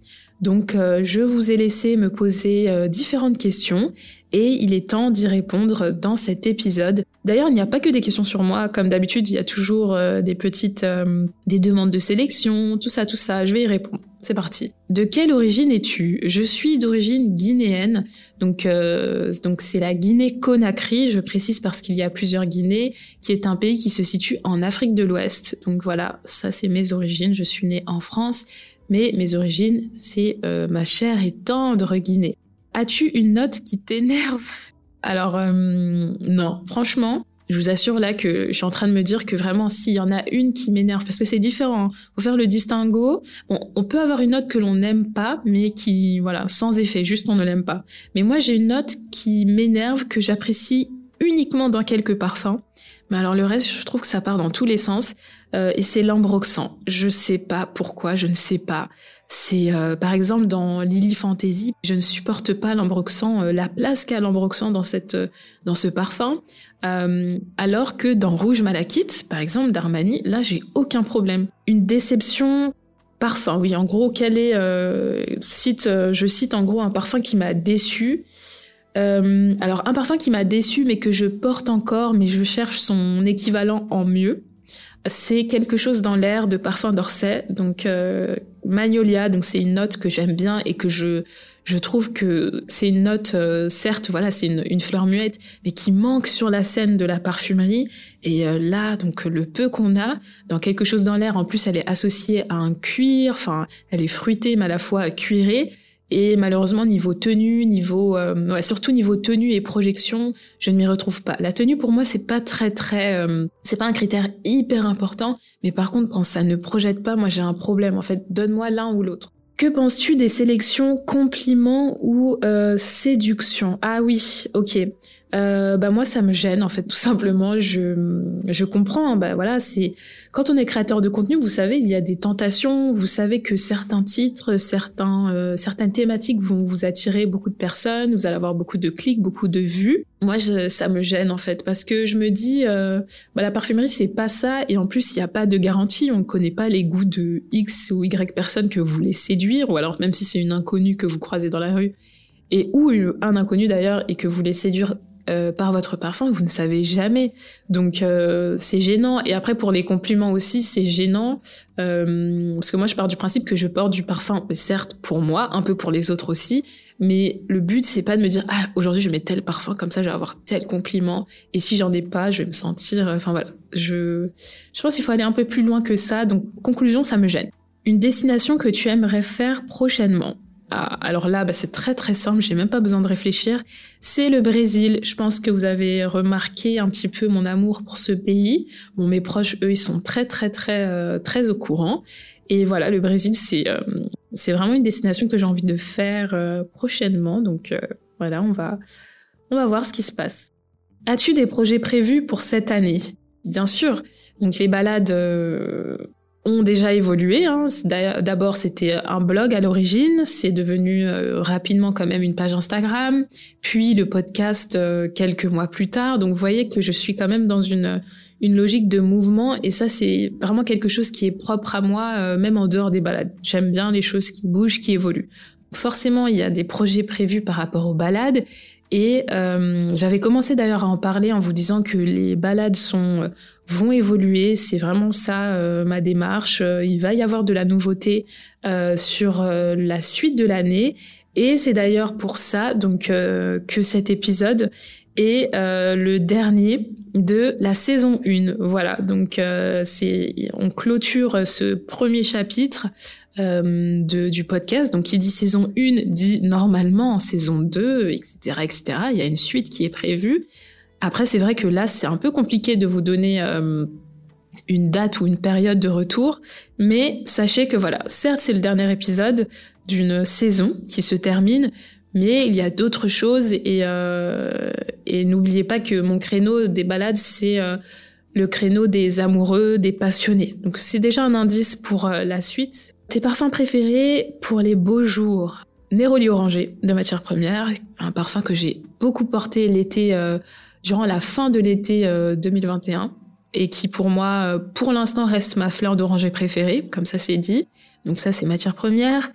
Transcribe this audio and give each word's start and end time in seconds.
Donc 0.43 0.75
euh, 0.75 1.01
je 1.03 1.23
vous 1.23 1.51
ai 1.51 1.57
laissé 1.57 1.97
me 1.97 2.11
poser 2.11 2.69
euh, 2.69 2.89
différentes 2.89 3.39
questions 3.39 3.93
et 4.33 4.51
il 4.51 4.75
est 4.75 4.91
temps 4.91 5.11
d'y 5.11 5.27
répondre 5.27 5.93
dans 5.93 6.15
cet 6.15 6.47
épisode. 6.47 7.05
D'ailleurs, 7.25 7.49
il 7.49 7.55
n'y 7.55 7.63
a 7.63 7.67
pas 7.67 7.81
que 7.81 7.89
des 7.89 8.03
questions 8.03 8.25
sur 8.25 8.43
moi, 8.43 8.69
comme 8.69 8.91
d'habitude, 8.91 9.31
il 9.31 9.35
y 9.35 9.39
a 9.39 9.45
toujours 9.45 9.99
des 10.23 10.35
petites 10.35 10.85
des 11.47 11.59
demandes 11.59 11.91
de 11.91 11.99
sélection, 11.99 12.77
tout 12.77 12.91
ça 12.91 13.07
tout 13.07 13.17
ça, 13.17 13.47
je 13.47 13.55
vais 13.55 13.63
y 13.63 13.67
répondre. 13.67 14.03
C'est 14.21 14.35
parti. 14.35 14.73
De 14.91 15.05
quelle 15.05 15.33
origine 15.33 15.71
es-tu? 15.71 16.21
Je 16.25 16.43
suis 16.43 16.77
d'origine 16.79 17.37
guinéenne, 17.37 18.05
donc 18.41 18.67
euh, 18.67 19.33
donc 19.45 19.61
c'est 19.61 19.79
la 19.79 19.95
Guinée-Conakry. 19.95 21.11
Je 21.11 21.21
précise 21.21 21.61
parce 21.61 21.81
qu'il 21.81 21.95
y 21.95 22.03
a 22.03 22.11
plusieurs 22.11 22.45
Guinées, 22.45 22.95
qui 23.21 23.31
est 23.33 23.47
un 23.47 23.55
pays 23.55 23.79
qui 23.79 23.91
se 23.91 24.03
situe 24.03 24.39
en 24.43 24.61
Afrique 24.61 24.95
de 24.95 25.05
l'Ouest. 25.05 25.59
Donc 25.65 25.85
voilà, 25.85 26.21
ça 26.25 26.51
c'est 26.51 26.69
mes 26.69 26.93
origines. 26.93 27.33
Je 27.33 27.45
suis 27.45 27.69
née 27.69 27.85
en 27.87 28.01
France, 28.01 28.45
mais 28.91 29.13
mes 29.17 29.35
origines 29.35 29.89
c'est 29.95 30.39
euh, 30.45 30.67
ma 30.69 30.85
chère 30.85 31.25
et 31.25 31.33
tendre 31.33 31.97
Guinée. 31.97 32.37
As-tu 32.75 33.09
une 33.11 33.35
note 33.35 33.61
qui 33.61 33.79
t'énerve? 33.79 34.51
Alors 35.03 35.37
euh, 35.37 35.53
non, 36.21 36.63
franchement, 36.67 37.25
je 37.49 37.57
vous 37.57 37.69
assure 37.69 37.99
là 37.99 38.15
que 38.15 38.49
je 38.49 38.53
suis 38.53 38.65
en 38.65 38.71
train 38.71 38.89
de 38.89 38.93
me 38.93 39.03
dire 39.03 39.27
que 39.27 39.37
vraiment 39.37 39.69
s'il 39.69 39.95
y 39.95 40.01
en 40.01 40.11
a 40.11 40.29
une 40.31 40.53
qui 40.53 40.71
m'énerve 40.71 41.05
parce 41.05 41.19
que 41.19 41.25
c'est 41.25 41.39
différent, 41.39 41.87
hein. 41.87 41.91
faut 42.15 42.23
faire 42.23 42.37
le 42.37 42.47
distinguo. 42.47 43.23
Bon, 43.49 43.59
on 43.75 43.85
peut 43.85 44.01
avoir 44.01 44.21
une 44.21 44.31
note 44.31 44.49
que 44.49 44.59
l'on 44.59 44.75
n'aime 44.75 45.13
pas 45.13 45.41
mais 45.45 45.71
qui 45.71 46.19
voilà, 46.21 46.47
sans 46.49 46.79
effet, 46.79 47.05
juste 47.05 47.29
on 47.29 47.35
ne 47.35 47.45
l'aime 47.45 47.65
pas. 47.65 47.85
Mais 48.15 48.23
moi 48.23 48.39
j'ai 48.39 48.55
une 48.55 48.69
note 48.69 48.97
qui 49.11 49.47
m'énerve 49.47 50.07
que 50.07 50.21
j'apprécie 50.21 50.89
uniquement 51.21 51.69
dans 51.69 51.83
quelques 51.83 52.15
parfums. 52.15 52.61
Mais 53.11 53.17
alors 53.17 53.35
le 53.35 53.45
reste, 53.45 53.69
je 53.69 53.85
trouve 53.85 54.03
que 54.03 54.07
ça 54.07 54.21
part 54.21 54.37
dans 54.37 54.51
tous 54.51 54.65
les 54.65 54.77
sens. 54.77 55.15
Euh, 55.55 55.73
et 55.77 55.83
c'est 55.83 56.03
l'ambroxan. 56.03 56.79
Je 56.87 57.09
sais 57.09 57.39
pas 57.39 57.67
pourquoi, 57.67 58.15
je 58.15 58.27
ne 58.27 58.35
sais 58.35 58.59
pas. 58.59 58.89
C'est 59.29 59.73
euh, 59.73 59.97
par 59.97 60.13
exemple 60.13 60.47
dans 60.47 60.81
Lily 60.83 61.15
Fantasy, 61.15 61.75
je 61.85 61.95
ne 61.95 62.01
supporte 62.01 62.55
pas 62.55 62.75
l'ambroxan, 62.75 63.43
euh, 63.43 63.53
la 63.53 63.69
place 63.69 64.05
qu'a 64.05 64.21
l'ambroxan 64.21 64.71
dans 64.71 64.83
cette 64.83 65.17
dans 65.65 65.75
ce 65.75 65.89
parfum. 65.89 66.43
alors 66.83 67.97
que 67.97 68.13
dans 68.15 68.37
Rouge 68.37 68.63
Malakite, 68.63 69.27
par 69.29 69.39
exemple 69.39 69.73
d'Armani, 69.73 70.23
là 70.25 70.43
j'ai 70.43 70.63
aucun 70.75 71.03
problème. 71.03 71.47
Une 71.67 71.87
déception 71.87 72.75
parfum. 73.19 73.59
Oui, 73.59 73.75
en 73.75 73.85
gros, 73.85 74.11
quel 74.11 74.39
est 74.39 74.55
cite 75.41 75.89
je 76.13 76.27
cite 76.27 76.55
en 76.55 76.63
gros 76.63 76.81
un 76.81 76.91
parfum 76.91 77.21
qui 77.21 77.37
m'a 77.37 77.55
déçu. 77.55 78.25
alors 78.95 79.83
un 79.87 79.95
parfum 79.95 80.19
qui 80.19 80.31
m'a 80.31 80.45
déçu 80.45 80.85
mais 80.85 80.99
que 80.99 81.11
je 81.11 81.27
porte 81.27 81.69
encore 81.69 82.15
mais 82.15 82.27
je 82.27 82.43
cherche 82.43 82.79
son 82.79 83.25
équivalent 83.27 83.87
en 83.91 84.05
mieux 84.05 84.48
c'est 85.09 85.47
quelque 85.47 85.77
chose 85.77 86.03
dans 86.03 86.17
l'air 86.17 86.47
de 86.47 86.57
parfum 86.57 86.93
d'Orsay, 86.93 87.45
donc 87.51 87.87
euh, 87.87 88.37
Magnolia, 88.65 89.29
donc 89.29 89.45
c'est 89.45 89.59
une 89.59 89.75
note 89.75 89.97
que 89.97 90.09
j'aime 90.09 90.33
bien 90.33 90.61
et 90.65 90.75
que 90.75 90.89
je 90.89 91.25
je 91.69 91.77
trouve 91.77 92.15
que 92.15 92.65
c'est 92.67 92.89
une 92.89 93.03
note, 93.03 93.33
euh, 93.35 93.69
certes, 93.69 94.09
voilà, 94.11 94.31
c'est 94.31 94.47
une, 94.47 94.81
fleur 94.81 95.05
muette, 95.05 95.39
mais 95.67 95.71
qui 95.71 95.93
manque 95.93 96.27
sur 96.27 96.49
la 96.49 96.63
scène 96.63 96.97
de 96.97 97.05
la 97.05 97.21
parfumerie. 97.21 97.91
Et 98.23 98.49
euh, 98.49 98.59
là, 98.59 98.97
donc 98.97 99.27
le 99.27 99.45
peu 99.45 99.69
qu'on 99.69 99.95
a, 100.01 100.19
dans 100.47 100.61
quelque 100.61 100.87
chose 100.87 101.05
dans 101.05 101.17
l'air, 101.17 101.37
en 101.37 101.45
plus, 101.45 101.67
elle 101.67 101.77
est 101.77 101.87
associée 101.87 102.45
à 102.49 102.55
un 102.55 102.73
cuir, 102.73 103.35
enfin, 103.35 103.67
elle 103.91 104.01
est 104.01 104.09
fruitée, 104.09 104.57
mais 104.57 104.65
à 104.65 104.69
la 104.69 104.79
fois 104.79 105.11
cuirée. 105.11 105.71
Et 106.11 106.37
malheureusement, 106.37 106.87
niveau 106.87 107.13
tenue, 107.13 107.67
niveau, 107.67 108.17
euh, 108.17 108.63
surtout 108.63 108.93
niveau 108.93 109.17
tenue 109.17 109.53
et 109.53 109.61
projection, 109.61 110.33
je 110.59 110.71
ne 110.71 110.77
m'y 110.77 110.87
retrouve 110.87 111.23
pas. 111.23 111.37
La 111.39 111.53
tenue 111.53 111.77
pour 111.77 111.93
moi, 111.93 112.05
c'est 112.05 112.27
pas 112.27 112.41
très 112.41 112.71
très, 112.71 113.15
euh, 113.15 113.47
c'est 113.63 113.77
pas 113.77 113.87
un 113.87 113.93
critère 113.93 114.29
hyper 114.45 114.87
important. 114.87 115.39
Mais 115.63 115.73
par 115.73 115.91
contre, 115.91 116.09
quand 116.09 116.23
ça 116.23 116.43
ne 116.43 116.57
projette 116.57 117.03
pas, 117.03 117.17
moi 117.17 117.29
j'ai 117.29 117.43
un 117.43 117.55
problème. 117.55 117.99
En 117.99 118.03
fait, 118.03 118.25
donne-moi 118.31 118.71
l'un 118.71 118.93
ou 118.93 119.03
l'autre. 119.03 119.33
Que 119.59 119.67
penses-tu 119.67 120.17
des 120.17 120.29
sélections 120.29 120.97
compliments 120.97 121.99
ou 122.01 122.39
euh, 122.45 122.77
séduction 122.79 123.79
Ah 123.83 124.03
oui, 124.03 124.45
ok 124.55 124.79
euh, 125.35 125.77
bah 125.77 125.91
moi 125.91 126.07
ça 126.07 126.23
me 126.23 126.33
gêne 126.33 126.63
en 126.63 126.69
fait 126.69 126.85
tout 126.85 126.97
simplement. 126.97 127.61
Je 127.61 128.23
je 128.47 128.65
comprends 128.65 129.17
bah 129.17 129.35
voilà 129.35 129.61
c'est 129.61 129.95
quand 130.33 130.49
on 130.49 130.57
est 130.57 130.65
créateur 130.65 131.03
de 131.03 131.11
contenu 131.11 131.37
vous 131.37 131.49
savez 131.49 131.79
il 131.79 131.87
y 131.87 131.95
a 131.95 132.01
des 132.01 132.17
tentations. 132.17 132.93
Vous 132.93 133.07
savez 133.07 133.43
que 133.43 133.57
certains 133.57 134.03
titres 134.03 134.57
certains 134.57 135.31
euh, 135.35 135.57
certaines 135.57 135.93
thématiques 135.93 136.41
vont 136.41 136.63
vous 136.63 136.87
attirer 136.87 137.27
beaucoup 137.27 137.51
de 137.51 137.55
personnes. 137.55 138.15
Vous 138.15 138.27
allez 138.27 138.37
avoir 138.37 138.55
beaucoup 138.55 138.79
de 138.79 138.89
clics 138.89 139.21
beaucoup 139.21 139.49
de 139.49 139.61
vues. 139.61 140.05
Moi 140.23 140.39
je, 140.39 140.69
ça 140.69 140.89
me 140.89 141.03
gêne 141.03 141.31
en 141.31 141.37
fait 141.37 141.63
parce 141.63 141.85
que 141.85 142.07
je 142.07 142.17
me 142.17 142.31
dis 142.31 142.65
euh, 142.67 143.01
bah 143.35 143.43
la 143.43 143.51
parfumerie 143.51 143.89
c'est 143.89 144.09
pas 144.09 144.29
ça. 144.29 144.65
Et 144.71 144.79
en 144.79 144.87
plus 144.87 145.15
il 145.15 145.19
n'y 145.19 145.23
a 145.23 145.29
pas 145.29 145.45
de 145.45 145.59
garantie. 145.59 146.11
On 146.11 146.19
ne 146.19 146.23
connaît 146.23 146.51
pas 146.51 146.71
les 146.71 146.85
goûts 146.85 147.05
de 147.05 147.43
x 147.53 147.91
ou 147.91 148.03
y 148.03 148.33
personne 148.35 148.71
que 148.71 148.81
vous 148.81 148.95
voulez 148.95 149.13
séduire. 149.13 149.69
Ou 149.69 149.77
alors 149.77 149.97
même 150.01 150.15
si 150.15 150.25
c'est 150.25 150.41
une 150.41 150.53
inconnue 150.53 150.97
que 150.97 151.07
vous 151.07 151.19
croisez 151.19 151.51
dans 151.51 151.59
la 151.61 151.75
rue. 151.75 151.93
Et 152.51 152.71
ou 152.73 152.91
un 153.21 153.37
inconnu 153.37 153.67
d'ailleurs 153.67 154.05
et 154.09 154.15
que 154.15 154.27
vous 154.27 154.35
voulez 154.35 154.55
séduire 154.55 154.97
euh, 155.29 155.53
par 155.53 155.73
votre 155.73 155.97
parfum, 155.97 156.31
vous 156.31 156.43
ne 156.43 156.49
savez 156.49 156.85
jamais. 156.85 157.33
Donc 157.69 158.03
euh, 158.03 158.55
c'est 158.57 158.81
gênant. 158.81 159.21
Et 159.25 159.35
après 159.35 159.55
pour 159.55 159.73
les 159.73 159.85
compliments 159.85 160.33
aussi, 160.33 160.63
c'est 160.63 160.85
gênant 160.85 161.43
euh, 161.79 162.55
parce 162.55 162.71
que 162.71 162.77
moi 162.77 162.87
je 162.87 162.95
pars 162.95 163.09
du 163.09 163.17
principe 163.17 163.45
que 163.45 163.55
je 163.55 163.67
porte 163.67 163.93
du 163.93 164.03
parfum, 164.03 164.47
certes 164.53 164.97
pour 165.03 165.21
moi, 165.21 165.51
un 165.53 165.63
peu 165.63 165.75
pour 165.75 165.91
les 165.91 166.11
autres 166.11 166.31
aussi, 166.31 166.65
mais 166.99 167.43
le 167.49 167.61
but 167.61 167.85
c'est 167.85 168.03
pas 168.03 168.17
de 168.17 168.23
me 168.23 168.29
dire 168.29 168.45
ah 168.49 168.67
aujourd'hui 168.75 169.03
je 169.03 169.11
mets 169.11 169.21
tel 169.21 169.43
parfum 169.43 169.75
comme 169.75 169.91
ça 169.91 170.03
je 170.03 170.09
vais 170.09 170.15
avoir 170.15 170.43
tel 170.45 170.67
compliment 170.67 171.27
et 171.53 171.61
si 171.61 171.77
j'en 171.77 171.93
ai 171.93 172.03
pas 172.03 172.31
je 172.31 172.43
vais 172.43 172.47
me 172.47 172.53
sentir. 172.53 173.07
Enfin 173.09 173.33
voilà, 173.33 173.51
je 173.73 174.31
je 174.73 174.83
pense 174.83 174.95
qu'il 174.95 175.05
faut 175.05 175.13
aller 175.13 175.23
un 175.23 175.33
peu 175.33 175.45
plus 175.45 175.63
loin 175.63 175.83
que 175.83 175.97
ça. 175.97 176.25
Donc 176.25 176.45
conclusion, 176.63 177.05
ça 177.05 177.19
me 177.19 177.27
gêne. 177.27 177.51
Une 177.85 177.99
destination 177.99 178.57
que 178.57 178.69
tu 178.69 178.89
aimerais 178.89 179.23
faire 179.23 179.67
prochainement. 179.67 180.37
Ah, 180.71 180.99
alors 181.01 181.29
là, 181.29 181.45
bah, 181.45 181.55
c'est 181.55 181.73
très 181.73 181.95
très 181.95 182.13
simple, 182.13 182.43
j'ai 182.43 182.55
même 182.55 182.69
pas 182.69 182.81
besoin 182.81 183.01
de 183.01 183.07
réfléchir. 183.07 183.63
C'est 184.01 184.29
le 184.29 184.43
Brésil. 184.43 185.01
Je 185.03 185.15
pense 185.15 185.41
que 185.41 185.51
vous 185.51 185.65
avez 185.65 186.05
remarqué 186.05 186.79
un 186.79 186.89
petit 186.89 187.09
peu 187.09 187.27
mon 187.27 187.47
amour 187.47 187.83
pour 187.85 187.97
ce 187.97 188.13
pays. 188.13 188.67
Bon, 188.97 189.07
mes 189.09 189.23
proches, 189.23 189.57
eux, 189.63 189.71
ils 189.71 189.77
sont 189.77 190.01
très 190.01 190.27
très 190.27 190.51
très 190.51 190.85
euh, 190.87 191.19
très 191.19 191.49
au 191.49 191.55
courant. 191.55 192.03
Et 192.51 192.67
voilà, 192.67 192.91
le 192.91 193.01
Brésil, 193.01 193.35
c'est 193.35 193.67
euh, 193.67 193.81
c'est 194.33 194.53
vraiment 194.53 194.75
une 194.75 194.83
destination 194.83 195.27
que 195.27 195.39
j'ai 195.39 195.47
envie 195.47 195.63
de 195.63 195.77
faire 195.77 196.35
euh, 196.35 196.65
prochainement. 196.65 197.41
Donc 197.41 197.75
voilà, 198.19 198.43
on 198.43 198.53
va 198.53 198.79
on 199.51 199.57
va 199.57 199.65
voir 199.65 199.87
ce 199.87 199.93
qui 199.95 200.03
se 200.03 200.13
passe. 200.13 200.51
As-tu 201.07 201.33
des 201.33 201.47
projets 201.47 201.79
prévus 201.79 202.27
pour 202.27 202.43
cette 202.43 202.71
année? 202.71 203.01
Bien 203.47 203.65
sûr. 203.65 204.03
Donc 204.43 204.59
les 204.59 204.69
balades 204.69 205.11
ont 206.49 206.63
déjà 206.63 206.93
évolué. 206.95 207.45
Hein. 207.45 207.67
D'abord, 207.85 208.57
c'était 208.57 208.95
un 209.05 209.21
blog 209.21 209.55
à 209.55 209.61
l'origine, 209.61 210.23
c'est 210.25 210.53
devenu 210.53 211.07
euh, 211.07 211.43
rapidement 211.43 211.93
quand 211.93 212.07
même 212.07 212.23
une 212.23 212.35
page 212.35 212.55
Instagram, 212.55 213.27
puis 213.61 213.95
le 213.95 214.09
podcast 214.09 214.75
euh, 214.75 215.09
quelques 215.09 215.45
mois 215.47 215.69
plus 215.69 215.89
tard. 215.89 216.19
Donc, 216.19 216.31
vous 216.31 216.41
voyez 216.41 216.69
que 216.69 216.81
je 216.81 216.93
suis 216.93 217.15
quand 217.15 217.29
même 217.29 217.47
dans 217.47 217.61
une 217.61 218.01
une 218.41 218.55
logique 218.55 218.89
de 218.89 219.01
mouvement 219.01 219.61
et 219.63 219.71
ça 219.71 219.89
c'est 219.89 220.33
vraiment 220.41 220.63
quelque 220.63 220.89
chose 220.89 221.11
qui 221.11 221.27
est 221.27 221.33
propre 221.33 221.75
à 221.75 221.81
moi 221.81 222.15
euh, 222.19 222.39
même 222.39 222.57
en 222.57 222.69
dehors 222.69 222.91
des 222.91 223.01
balades. 223.01 223.33
J'aime 223.43 223.71
bien 223.71 223.91
les 223.91 224.03
choses 224.03 224.31
qui 224.31 224.47
bougent, 224.47 224.79
qui 224.79 224.93
évoluent. 224.93 225.29
Forcément, 225.75 226.27
il 226.29 226.37
y 226.37 226.43
a 226.43 226.51
des 226.51 226.65
projets 226.65 227.03
prévus 227.03 227.43
par 227.43 227.57
rapport 227.57 227.89
aux 227.89 227.95
balades 227.95 228.45
et 228.91 229.25
euh, 229.31 229.95
j'avais 229.97 230.19
commencé 230.19 230.57
d'ailleurs 230.57 230.85
à 230.85 230.89
en 230.89 230.97
parler 230.97 231.33
en 231.33 231.39
vous 231.39 231.53
disant 231.53 231.83
que 231.83 231.99
les 231.99 232.37
balades 232.37 232.77
sont 232.77 233.31
vont 233.67 233.93
évoluer. 233.93 234.57
C'est 234.57 234.79
vraiment 234.79 235.13
ça 235.13 235.53
euh, 235.53 235.85
ma 235.85 236.01
démarche. 236.01 236.63
Euh, 236.63 236.85
il 236.85 236.99
va 236.99 237.13
y 237.13 237.23
avoir 237.23 237.45
de 237.45 237.53
la 237.53 237.65
nouveauté 237.65 238.27
sur 238.97 239.43
la 239.43 240.01
suite 240.03 240.37
de 240.37 240.45
l'année. 240.45 240.97
Et 241.37 241.57
c'est 241.57 241.73
d'ailleurs 241.73 242.17
pour 242.17 242.37
ça 242.37 242.75
donc 242.75 243.07
que 243.07 243.83
cet 243.83 244.11
épisode 244.11 244.71
est 245.19 245.51
le 245.55 246.19
dernier 246.19 246.91
de 247.15 247.57
la 247.61 247.75
saison 247.75 248.21
1. 248.25 248.55
Voilà, 248.59 248.97
donc 249.01 249.41
c'est 249.85 250.35
on 250.55 250.71
clôture 250.71 251.47
ce 251.47 251.75
premier 251.75 252.23
chapitre 252.23 252.89
euh, 253.39 254.01
de, 254.03 254.31
du 254.31 254.43
podcast. 254.43 254.93
Donc, 254.93 255.05
qui 255.05 255.19
dit 255.19 255.31
saison 255.31 255.73
1 255.79 256.07
dit 256.07 256.41
normalement 256.41 257.15
en 257.15 257.19
saison 257.19 257.61
2, 257.61 258.11
etc., 258.11 258.61
etc. 258.63 258.83
Il 259.13 259.19
y 259.19 259.23
a 259.23 259.27
une 259.27 259.37
suite 259.37 259.71
qui 259.71 259.85
est 259.85 259.91
prévue. 259.91 260.47
Après, 261.01 261.25
c'est 261.25 261.39
vrai 261.39 261.55
que 261.55 261.69
là, 261.69 261.87
c'est 261.87 262.09
un 262.09 262.17
peu 262.17 262.33
compliqué 262.33 262.77
de 262.77 262.87
vous 262.87 263.01
donner 263.01 263.41
euh, 263.41 263.87
une 264.67 264.91
date 264.91 265.21
ou 265.21 265.27
une 265.27 265.39
période 265.39 265.79
de 265.79 265.89
retour, 265.89 266.41
mais 266.79 267.23
sachez 267.27 267.69
que 267.69 267.77
voilà, 267.77 268.03
certes, 268.09 268.41
c'est 268.41 268.55
le 268.55 268.61
dernier 268.61 268.91
épisode 268.91 269.47
d'une 269.87 270.25
saison 270.25 270.77
qui 270.89 271.03
se 271.03 271.15
termine, 271.15 271.71
mais 272.15 272.47
il 272.47 272.55
y 272.57 272.61
a 272.61 272.71
d'autres 272.71 273.09
choses 273.09 273.53
et, 273.53 273.81
euh, 273.83 274.71
et 275.07 275.25
n'oubliez 275.25 275.65
pas 275.65 275.81
que 275.81 276.01
mon 276.01 276.19
créneau 276.19 276.67
des 276.67 276.85
balades, 276.85 277.17
c'est 277.17 277.59
euh, 277.61 277.77
le 278.39 278.47
créneau 278.47 278.87
des 278.87 279.21
amoureux, 279.21 279.79
des 279.79 279.93
passionnés. 279.93 280.55
Donc 280.63 280.79
c'est 280.79 281.01
déjà 281.01 281.25
un 281.25 281.35
indice 281.35 281.77
pour 281.77 282.07
euh, 282.07 282.25
la 282.25 282.41
suite. 282.41 282.95
Tes 283.09 283.21
parfums 283.21 283.51
préférés 283.51 284.37
pour 284.41 284.61
les 284.61 284.77
beaux 284.77 285.03
jours? 285.03 285.65
Néroli 285.91 286.29
orangé 286.29 286.77
de 286.83 286.93
matière 286.93 287.23
première, 287.23 287.71
un 287.99 288.13
parfum 288.13 288.43
que 288.43 288.55
j'ai 288.55 288.83
beaucoup 289.01 289.25
porté 289.25 289.69
l'été 289.69 290.15
euh, 290.15 290.39
durant 290.83 291.07
la 291.07 291.19
fin 291.19 291.49
de 291.49 291.61
l'été 291.61 292.03
2021 292.37 293.05
euh, 293.05 293.09
et 293.55 293.71
qui 293.71 293.89
pour 293.89 294.11
moi 294.11 294.61
pour 294.75 294.93
l'instant 294.93 295.25
reste 295.25 295.57
ma 295.57 295.71
fleur 295.71 295.97
d'oranger 295.97 296.31
préférée, 296.31 296.87
comme 296.93 297.07
ça 297.07 297.17
c'est 297.17 297.39
dit. 297.39 297.67
Donc 298.05 298.19
ça 298.19 298.33
c'est 298.33 298.45
matière 298.45 298.75
première. 298.75 299.31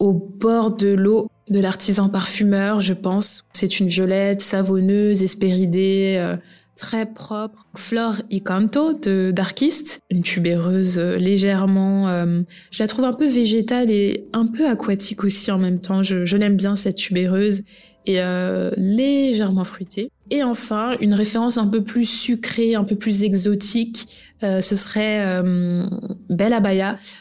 Au 0.00 0.12
bord 0.12 0.72
de 0.72 0.88
l'eau 0.88 1.28
de 1.48 1.60
l'artisan 1.60 2.08
parfumeur, 2.08 2.80
je 2.80 2.94
pense. 2.94 3.44
C'est 3.52 3.80
une 3.80 3.88
violette 3.88 4.40
savonneuse, 4.40 5.22
espéridée, 5.22 6.36
très 6.76 7.06
propre. 7.06 7.66
Flore 7.76 8.16
Icanto 8.30 8.94
de 8.94 9.32
Darkist, 9.34 10.00
une 10.10 10.22
tubéreuse 10.22 10.98
euh, 10.98 11.16
légèrement, 11.16 12.08
euh, 12.08 12.42
je 12.70 12.82
la 12.82 12.86
trouve 12.86 13.04
un 13.04 13.12
peu 13.12 13.26
végétale 13.26 13.90
et 13.90 14.26
un 14.32 14.46
peu 14.46 14.68
aquatique 14.68 15.24
aussi 15.24 15.50
en 15.50 15.58
même 15.58 15.80
temps. 15.80 16.02
Je, 16.02 16.24
je 16.24 16.36
l'aime 16.36 16.56
bien 16.56 16.76
cette 16.76 16.96
tubéreuse 16.96 17.62
et 18.06 18.20
euh, 18.20 18.70
légèrement 18.76 19.64
fruitée. 19.64 20.10
Et 20.30 20.42
enfin, 20.42 20.96
une 21.00 21.12
référence 21.12 21.58
un 21.58 21.66
peu 21.66 21.84
plus 21.84 22.06
sucrée, 22.06 22.74
un 22.74 22.84
peu 22.84 22.96
plus 22.96 23.22
exotique, 23.24 24.06
euh, 24.42 24.60
ce 24.62 24.74
serait 24.74 25.24
euh, 25.26 25.86
Belle 26.30 26.58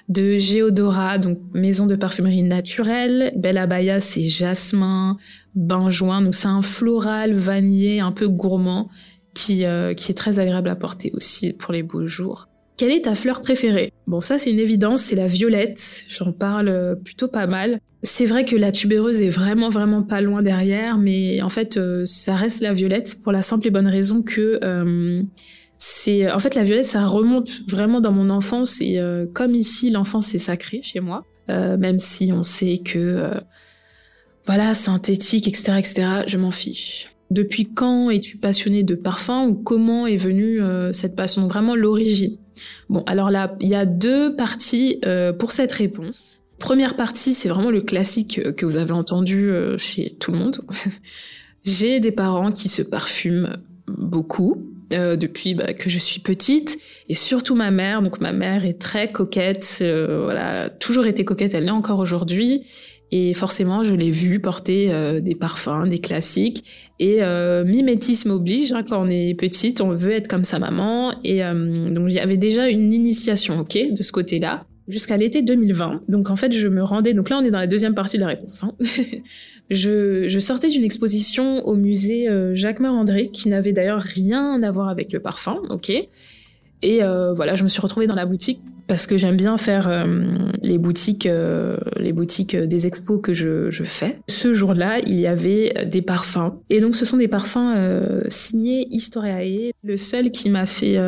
de 0.07 0.37
Géodora, 0.37 1.17
donc 1.17 1.39
maison 1.53 1.85
de 1.85 1.95
parfumerie 1.95 2.43
naturelle. 2.43 3.33
Belle 3.35 3.57
Abaya, 3.57 3.99
c'est 3.99 4.29
jasmin, 4.29 5.17
benjoin, 5.53 6.21
donc 6.21 6.33
c'est 6.33 6.47
un 6.47 6.61
floral 6.61 7.33
vanillé 7.33 7.99
un 7.99 8.13
peu 8.13 8.29
gourmand 8.29 8.89
qui, 9.33 9.65
euh, 9.65 9.93
qui 9.93 10.11
est 10.11 10.15
très 10.15 10.39
agréable 10.39 10.69
à 10.69 10.75
porter 10.75 11.11
aussi 11.13 11.51
pour 11.51 11.73
les 11.73 11.83
beaux 11.83 12.05
jours. 12.05 12.47
Quelle 12.77 12.91
est 12.91 13.05
ta 13.05 13.15
fleur 13.15 13.41
préférée? 13.41 13.93
Bon, 14.07 14.21
ça 14.21 14.37
c'est 14.37 14.51
une 14.51 14.59
évidence, 14.59 15.03
c'est 15.03 15.15
la 15.15 15.27
violette. 15.27 16.05
J'en 16.07 16.31
parle 16.31 16.69
euh, 16.69 16.95
plutôt 16.95 17.27
pas 17.27 17.47
mal. 17.47 17.79
C'est 18.01 18.25
vrai 18.25 18.43
que 18.43 18.55
la 18.55 18.71
tubéreuse 18.71 19.21
est 19.21 19.29
vraiment 19.29 19.69
vraiment 19.69 20.03
pas 20.03 20.21
loin 20.21 20.41
derrière, 20.41 20.97
mais 20.97 21.41
en 21.41 21.49
fait 21.49 21.77
euh, 21.77 22.03
ça 22.05 22.35
reste 22.35 22.61
la 22.61 22.73
violette 22.73 23.21
pour 23.21 23.31
la 23.31 23.41
simple 23.41 23.67
et 23.67 23.71
bonne 23.71 23.87
raison 23.87 24.23
que 24.23 24.59
c'est 25.77 26.31
en 26.31 26.39
fait 26.39 26.55
la 26.55 26.63
violette 26.63 26.85
ça 26.85 27.05
remonte 27.05 27.61
vraiment 27.67 27.99
dans 27.99 28.11
mon 28.11 28.29
enfance 28.29 28.79
et 28.81 29.01
comme 29.33 29.53
ici 29.53 29.89
l'enfance 29.89 30.33
est 30.33 30.39
sacrée 30.39 30.81
chez 30.81 31.01
moi, 31.01 31.25
même 31.49 31.99
si 31.99 32.31
on 32.31 32.43
sait 32.43 32.77
que 32.77 33.31
voilà 34.45 34.75
synthétique 34.75 35.47
etc 35.47 35.73
etc, 35.77 36.07
je 36.27 36.37
m'en 36.37 36.51
fiche. 36.51 37.13
Depuis 37.33 37.65
quand 37.65 38.11
es-tu 38.11 38.37
passionné 38.37 38.83
de 38.83 38.93
parfum 38.93 39.47
ou 39.47 39.55
comment 39.55 40.05
est 40.05 40.17
venue 40.17 40.61
euh, 40.61 40.91
cette 40.91 41.15
passion? 41.15 41.47
Vraiment 41.47 41.75
l'origine. 41.75 42.37
Bon, 42.89 43.03
alors 43.05 43.29
là, 43.29 43.55
il 43.59 43.69
y 43.69 43.75
a 43.75 43.85
deux 43.85 44.35
parties 44.35 44.99
euh, 45.05 45.33
pour 45.33 45.51
cette 45.51 45.71
réponse. 45.71 46.41
Première 46.59 46.95
partie, 46.95 47.33
c'est 47.33 47.49
vraiment 47.49 47.71
le 47.71 47.81
classique 47.81 48.39
euh, 48.39 48.53
que 48.53 48.65
vous 48.65 48.77
avez 48.77 48.91
entendu 48.91 49.49
chez 49.77 50.15
tout 50.19 50.31
le 50.31 50.37
monde. 50.37 50.57
J'ai 51.63 51.99
des 51.99 52.11
parents 52.11 52.51
qui 52.51 52.69
se 52.69 52.81
parfument 52.81 53.57
beaucoup 53.87 54.69
depuis 54.89 55.55
bah, 55.55 55.73
que 55.73 55.89
je 55.89 55.97
suis 55.97 56.19
petite 56.19 56.77
et 57.07 57.15
surtout 57.15 57.55
ma 57.55 57.71
mère. 57.71 58.01
Donc 58.01 58.19
ma 58.21 58.31
mère 58.31 58.65
est 58.65 58.79
très 58.79 59.11
coquette, 59.11 59.77
voilà, 59.79 60.69
toujours 60.69 61.07
été 61.07 61.25
coquette, 61.25 61.53
elle 61.53 61.63
l'est 61.63 61.71
encore 61.71 61.99
aujourd'hui 61.99 62.63
et 63.15 63.35
forcément, 63.35 63.83
je 63.83 63.93
l'ai 63.93 64.09
vu 64.09 64.39
porter 64.39 64.91
euh, 64.91 65.21
des 65.21 65.35
parfums, 65.35 65.87
des 65.87 65.99
classiques. 65.99 66.63
Et 66.99 67.21
euh, 67.21 67.63
mimétisme 67.63 68.31
oblige, 68.31 68.73
hein, 68.73 68.81
quand 68.81 69.05
on 69.05 69.07
est 69.07 69.35
petite, 69.35 69.81
on 69.81 69.89
veut 69.89 70.13
être 70.13 70.27
comme 70.27 70.43
sa 70.43 70.57
maman. 70.57 71.13
Et 71.23 71.43
euh, 71.43 71.91
donc, 71.91 72.05
il 72.07 72.15
y 72.15 72.19
avait 72.19 72.37
déjà 72.37 72.67
une 72.69 72.91
initiation, 72.91 73.59
ok, 73.59 73.77
de 73.95 74.01
ce 74.01 74.11
côté-là, 74.11 74.65
jusqu'à 74.87 75.15
l'été 75.15 75.43
2020. 75.43 76.01
Donc, 76.09 76.31
en 76.31 76.35
fait, 76.35 76.53
je 76.53 76.67
me 76.67 76.81
rendais... 76.81 77.13
Donc 77.13 77.29
là, 77.29 77.37
on 77.37 77.45
est 77.45 77.51
dans 77.51 77.59
la 77.59 77.67
deuxième 77.67 77.93
partie 77.93 78.17
de 78.17 78.23
la 78.23 78.29
réponse. 78.29 78.63
Hein. 78.63 78.73
je, 79.69 80.39
sortais 80.39 80.69
d'une 80.69 80.83
exposition 80.83 81.63
au 81.67 81.75
musée 81.75 82.27
Jacques-Marandré, 82.55 83.29
qui 83.29 83.47
n'avait 83.47 83.73
d'ailleurs 83.73 84.01
rien 84.01 84.63
à 84.63 84.71
voir 84.71 84.89
avec 84.89 85.11
le 85.11 85.19
parfum, 85.19 85.61
ok 85.69 85.91
et 86.85 86.99
voilà, 87.35 87.55
je 87.55 87.63
me 87.63 87.69
suis 87.69 87.79
retrouvée 87.79 88.07
dans 88.07 88.15
la 88.15 88.25
boutique 88.25 88.59
parce 88.93 89.07
que 89.07 89.17
j'aime 89.17 89.37
bien 89.37 89.57
faire 89.57 89.87
euh, 89.87 90.05
les 90.61 90.77
boutiques, 90.77 91.25
euh, 91.25 91.77
les 91.97 92.13
boutiques 92.13 92.55
des 92.55 92.85
expos 92.85 93.19
que 93.23 93.33
je, 93.33 93.71
je 93.71 93.83
fais. 93.83 94.19
Ce 94.29 94.53
jour-là, 94.53 94.99
il 94.99 95.19
y 95.19 95.25
avait 95.25 95.87
des 95.87 96.03
parfums, 96.03 96.59
et 96.69 96.79
donc 96.79 96.95
ce 96.95 97.03
sont 97.03 97.17
des 97.17 97.27
parfums 97.27 97.73
euh, 97.75 98.21
signés 98.27 98.87
Historiae. 98.91 99.71
Le 99.83 99.97
seul 99.97 100.29
qui 100.29 100.47
m'a 100.51 100.67
fait 100.67 100.99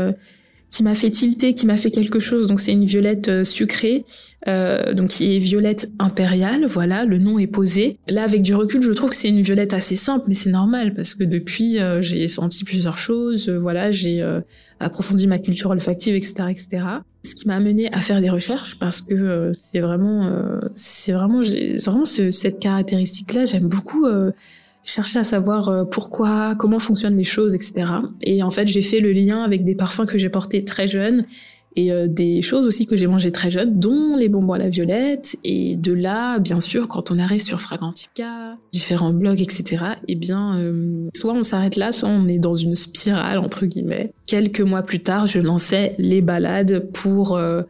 qui 0.70 0.84
m'a 0.84 0.96
fait 0.96 1.10
tilter, 1.10 1.54
qui 1.54 1.66
m'a 1.66 1.78
fait 1.78 1.92
quelque 1.92 2.20
chose. 2.20 2.48
Donc 2.48 2.60
c'est 2.60 2.72
une 2.72 2.86
violette 2.86 3.30
euh, 3.30 3.44
sucrée, 3.44 4.04
euh, 4.48 4.94
donc 4.94 5.10
qui 5.10 5.36
est 5.36 5.40
violette 5.40 5.90
impériale. 6.00 6.66
Voilà, 6.66 7.06
le 7.06 7.18
nom 7.18 7.40
est 7.40 7.48
posé. 7.48 7.98
Là, 8.08 8.24
avec 8.24 8.42
du 8.42 8.54
recul, 8.54 8.82
je 8.82 8.92
trouve 8.92 9.12
que 9.12 9.16
c'est 9.16 9.30
une 9.30 9.42
violette 9.42 9.74
assez 9.74 9.96
simple, 9.96 10.26
mais 10.28 10.34
c'est 10.34 10.50
normal 10.50 10.94
parce 10.94 11.16
que 11.16 11.24
depuis, 11.24 11.80
euh, 11.80 12.02
j'ai 12.02 12.28
senti 12.28 12.64
plusieurs 12.64 12.98
choses. 12.98 13.50
voilà, 13.50 13.92
j'ai 13.92 14.24
approfondi 14.80 15.28
ma 15.28 15.40
culture 15.40 15.70
olfactive, 15.70 16.16
etc., 16.16 16.34
etc. 16.50 16.86
Ce 17.24 17.36
qui 17.36 17.48
m'a 17.48 17.56
amené 17.56 17.92
à 17.92 18.02
faire 18.02 18.22
des 18.22 18.30
recherches 18.30 18.78
parce 18.78 19.02
que 19.02 19.52
c'est 19.54 19.80
vraiment, 19.80 20.60
c'est 20.74 21.12
vraiment, 21.12 21.42
vraiment 21.42 22.06
cette 22.06 22.60
caractéristique-là. 22.60 23.46
J'aime 23.46 23.68
beaucoup 23.68 24.06
cherchais 24.86 25.20
à 25.20 25.24
savoir 25.24 25.88
pourquoi, 25.90 26.56
comment 26.56 26.80
fonctionnent 26.80 27.18
les 27.18 27.24
choses, 27.24 27.56
etc. 27.56 27.86
Et 28.22 28.44
en 28.44 28.50
fait, 28.50 28.68
j'ai 28.68 28.82
fait 28.82 29.00
le 29.00 29.12
lien 29.12 29.44
avec 29.44 29.64
des 29.64 29.76
parfums 29.76 30.06
que 30.08 30.18
j'ai 30.18 30.30
portés 30.30 30.64
très 30.64 30.88
jeune 30.88 31.26
et 31.76 31.92
euh, 31.92 32.08
des 32.08 32.42
choses 32.42 32.68
aussi 32.68 32.86
que 32.86 32.96
j'ai 32.96 33.08
mangées 33.08 33.32
très 33.32 33.52
jeune, 33.52 33.80
dont 33.80 34.16
les 34.16 34.30
bonbons 34.30 34.54
à 34.54 34.58
la 34.58 34.70
violette. 34.70 35.36
Et 35.44 35.76
de 35.76 35.94
là, 35.94 36.40
bien 36.40 36.60
sûr, 36.60 36.88
quand 36.88 37.12
on 37.12 37.20
arrive 37.20 37.42
sur 37.42 37.60
Fragrantica, 37.62 38.58
différents 38.72 39.14
blogs, 39.14 39.42
etc., 39.42 39.84
eh 40.08 40.16
bien, 40.16 40.58
euh, 40.58 41.10
soit 41.14 41.34
on 41.34 41.44
s'arrête 41.44 41.76
là, 41.76 41.92
soit 41.92 42.10
on 42.10 42.28
est 42.28 42.40
dans 42.40 42.56
une 42.56 42.76
spirale, 42.76 43.40
entre 43.40 43.66
guillemets. 43.66 44.14
Quelques 44.26 44.62
mois 44.62 44.84
plus 44.84 45.02
tard, 45.02 45.26
je 45.26 45.40
lançais 45.40 45.96
les 45.98 46.22
balades 46.22 46.90
pour... 46.94 47.36
Euh, 47.36 47.64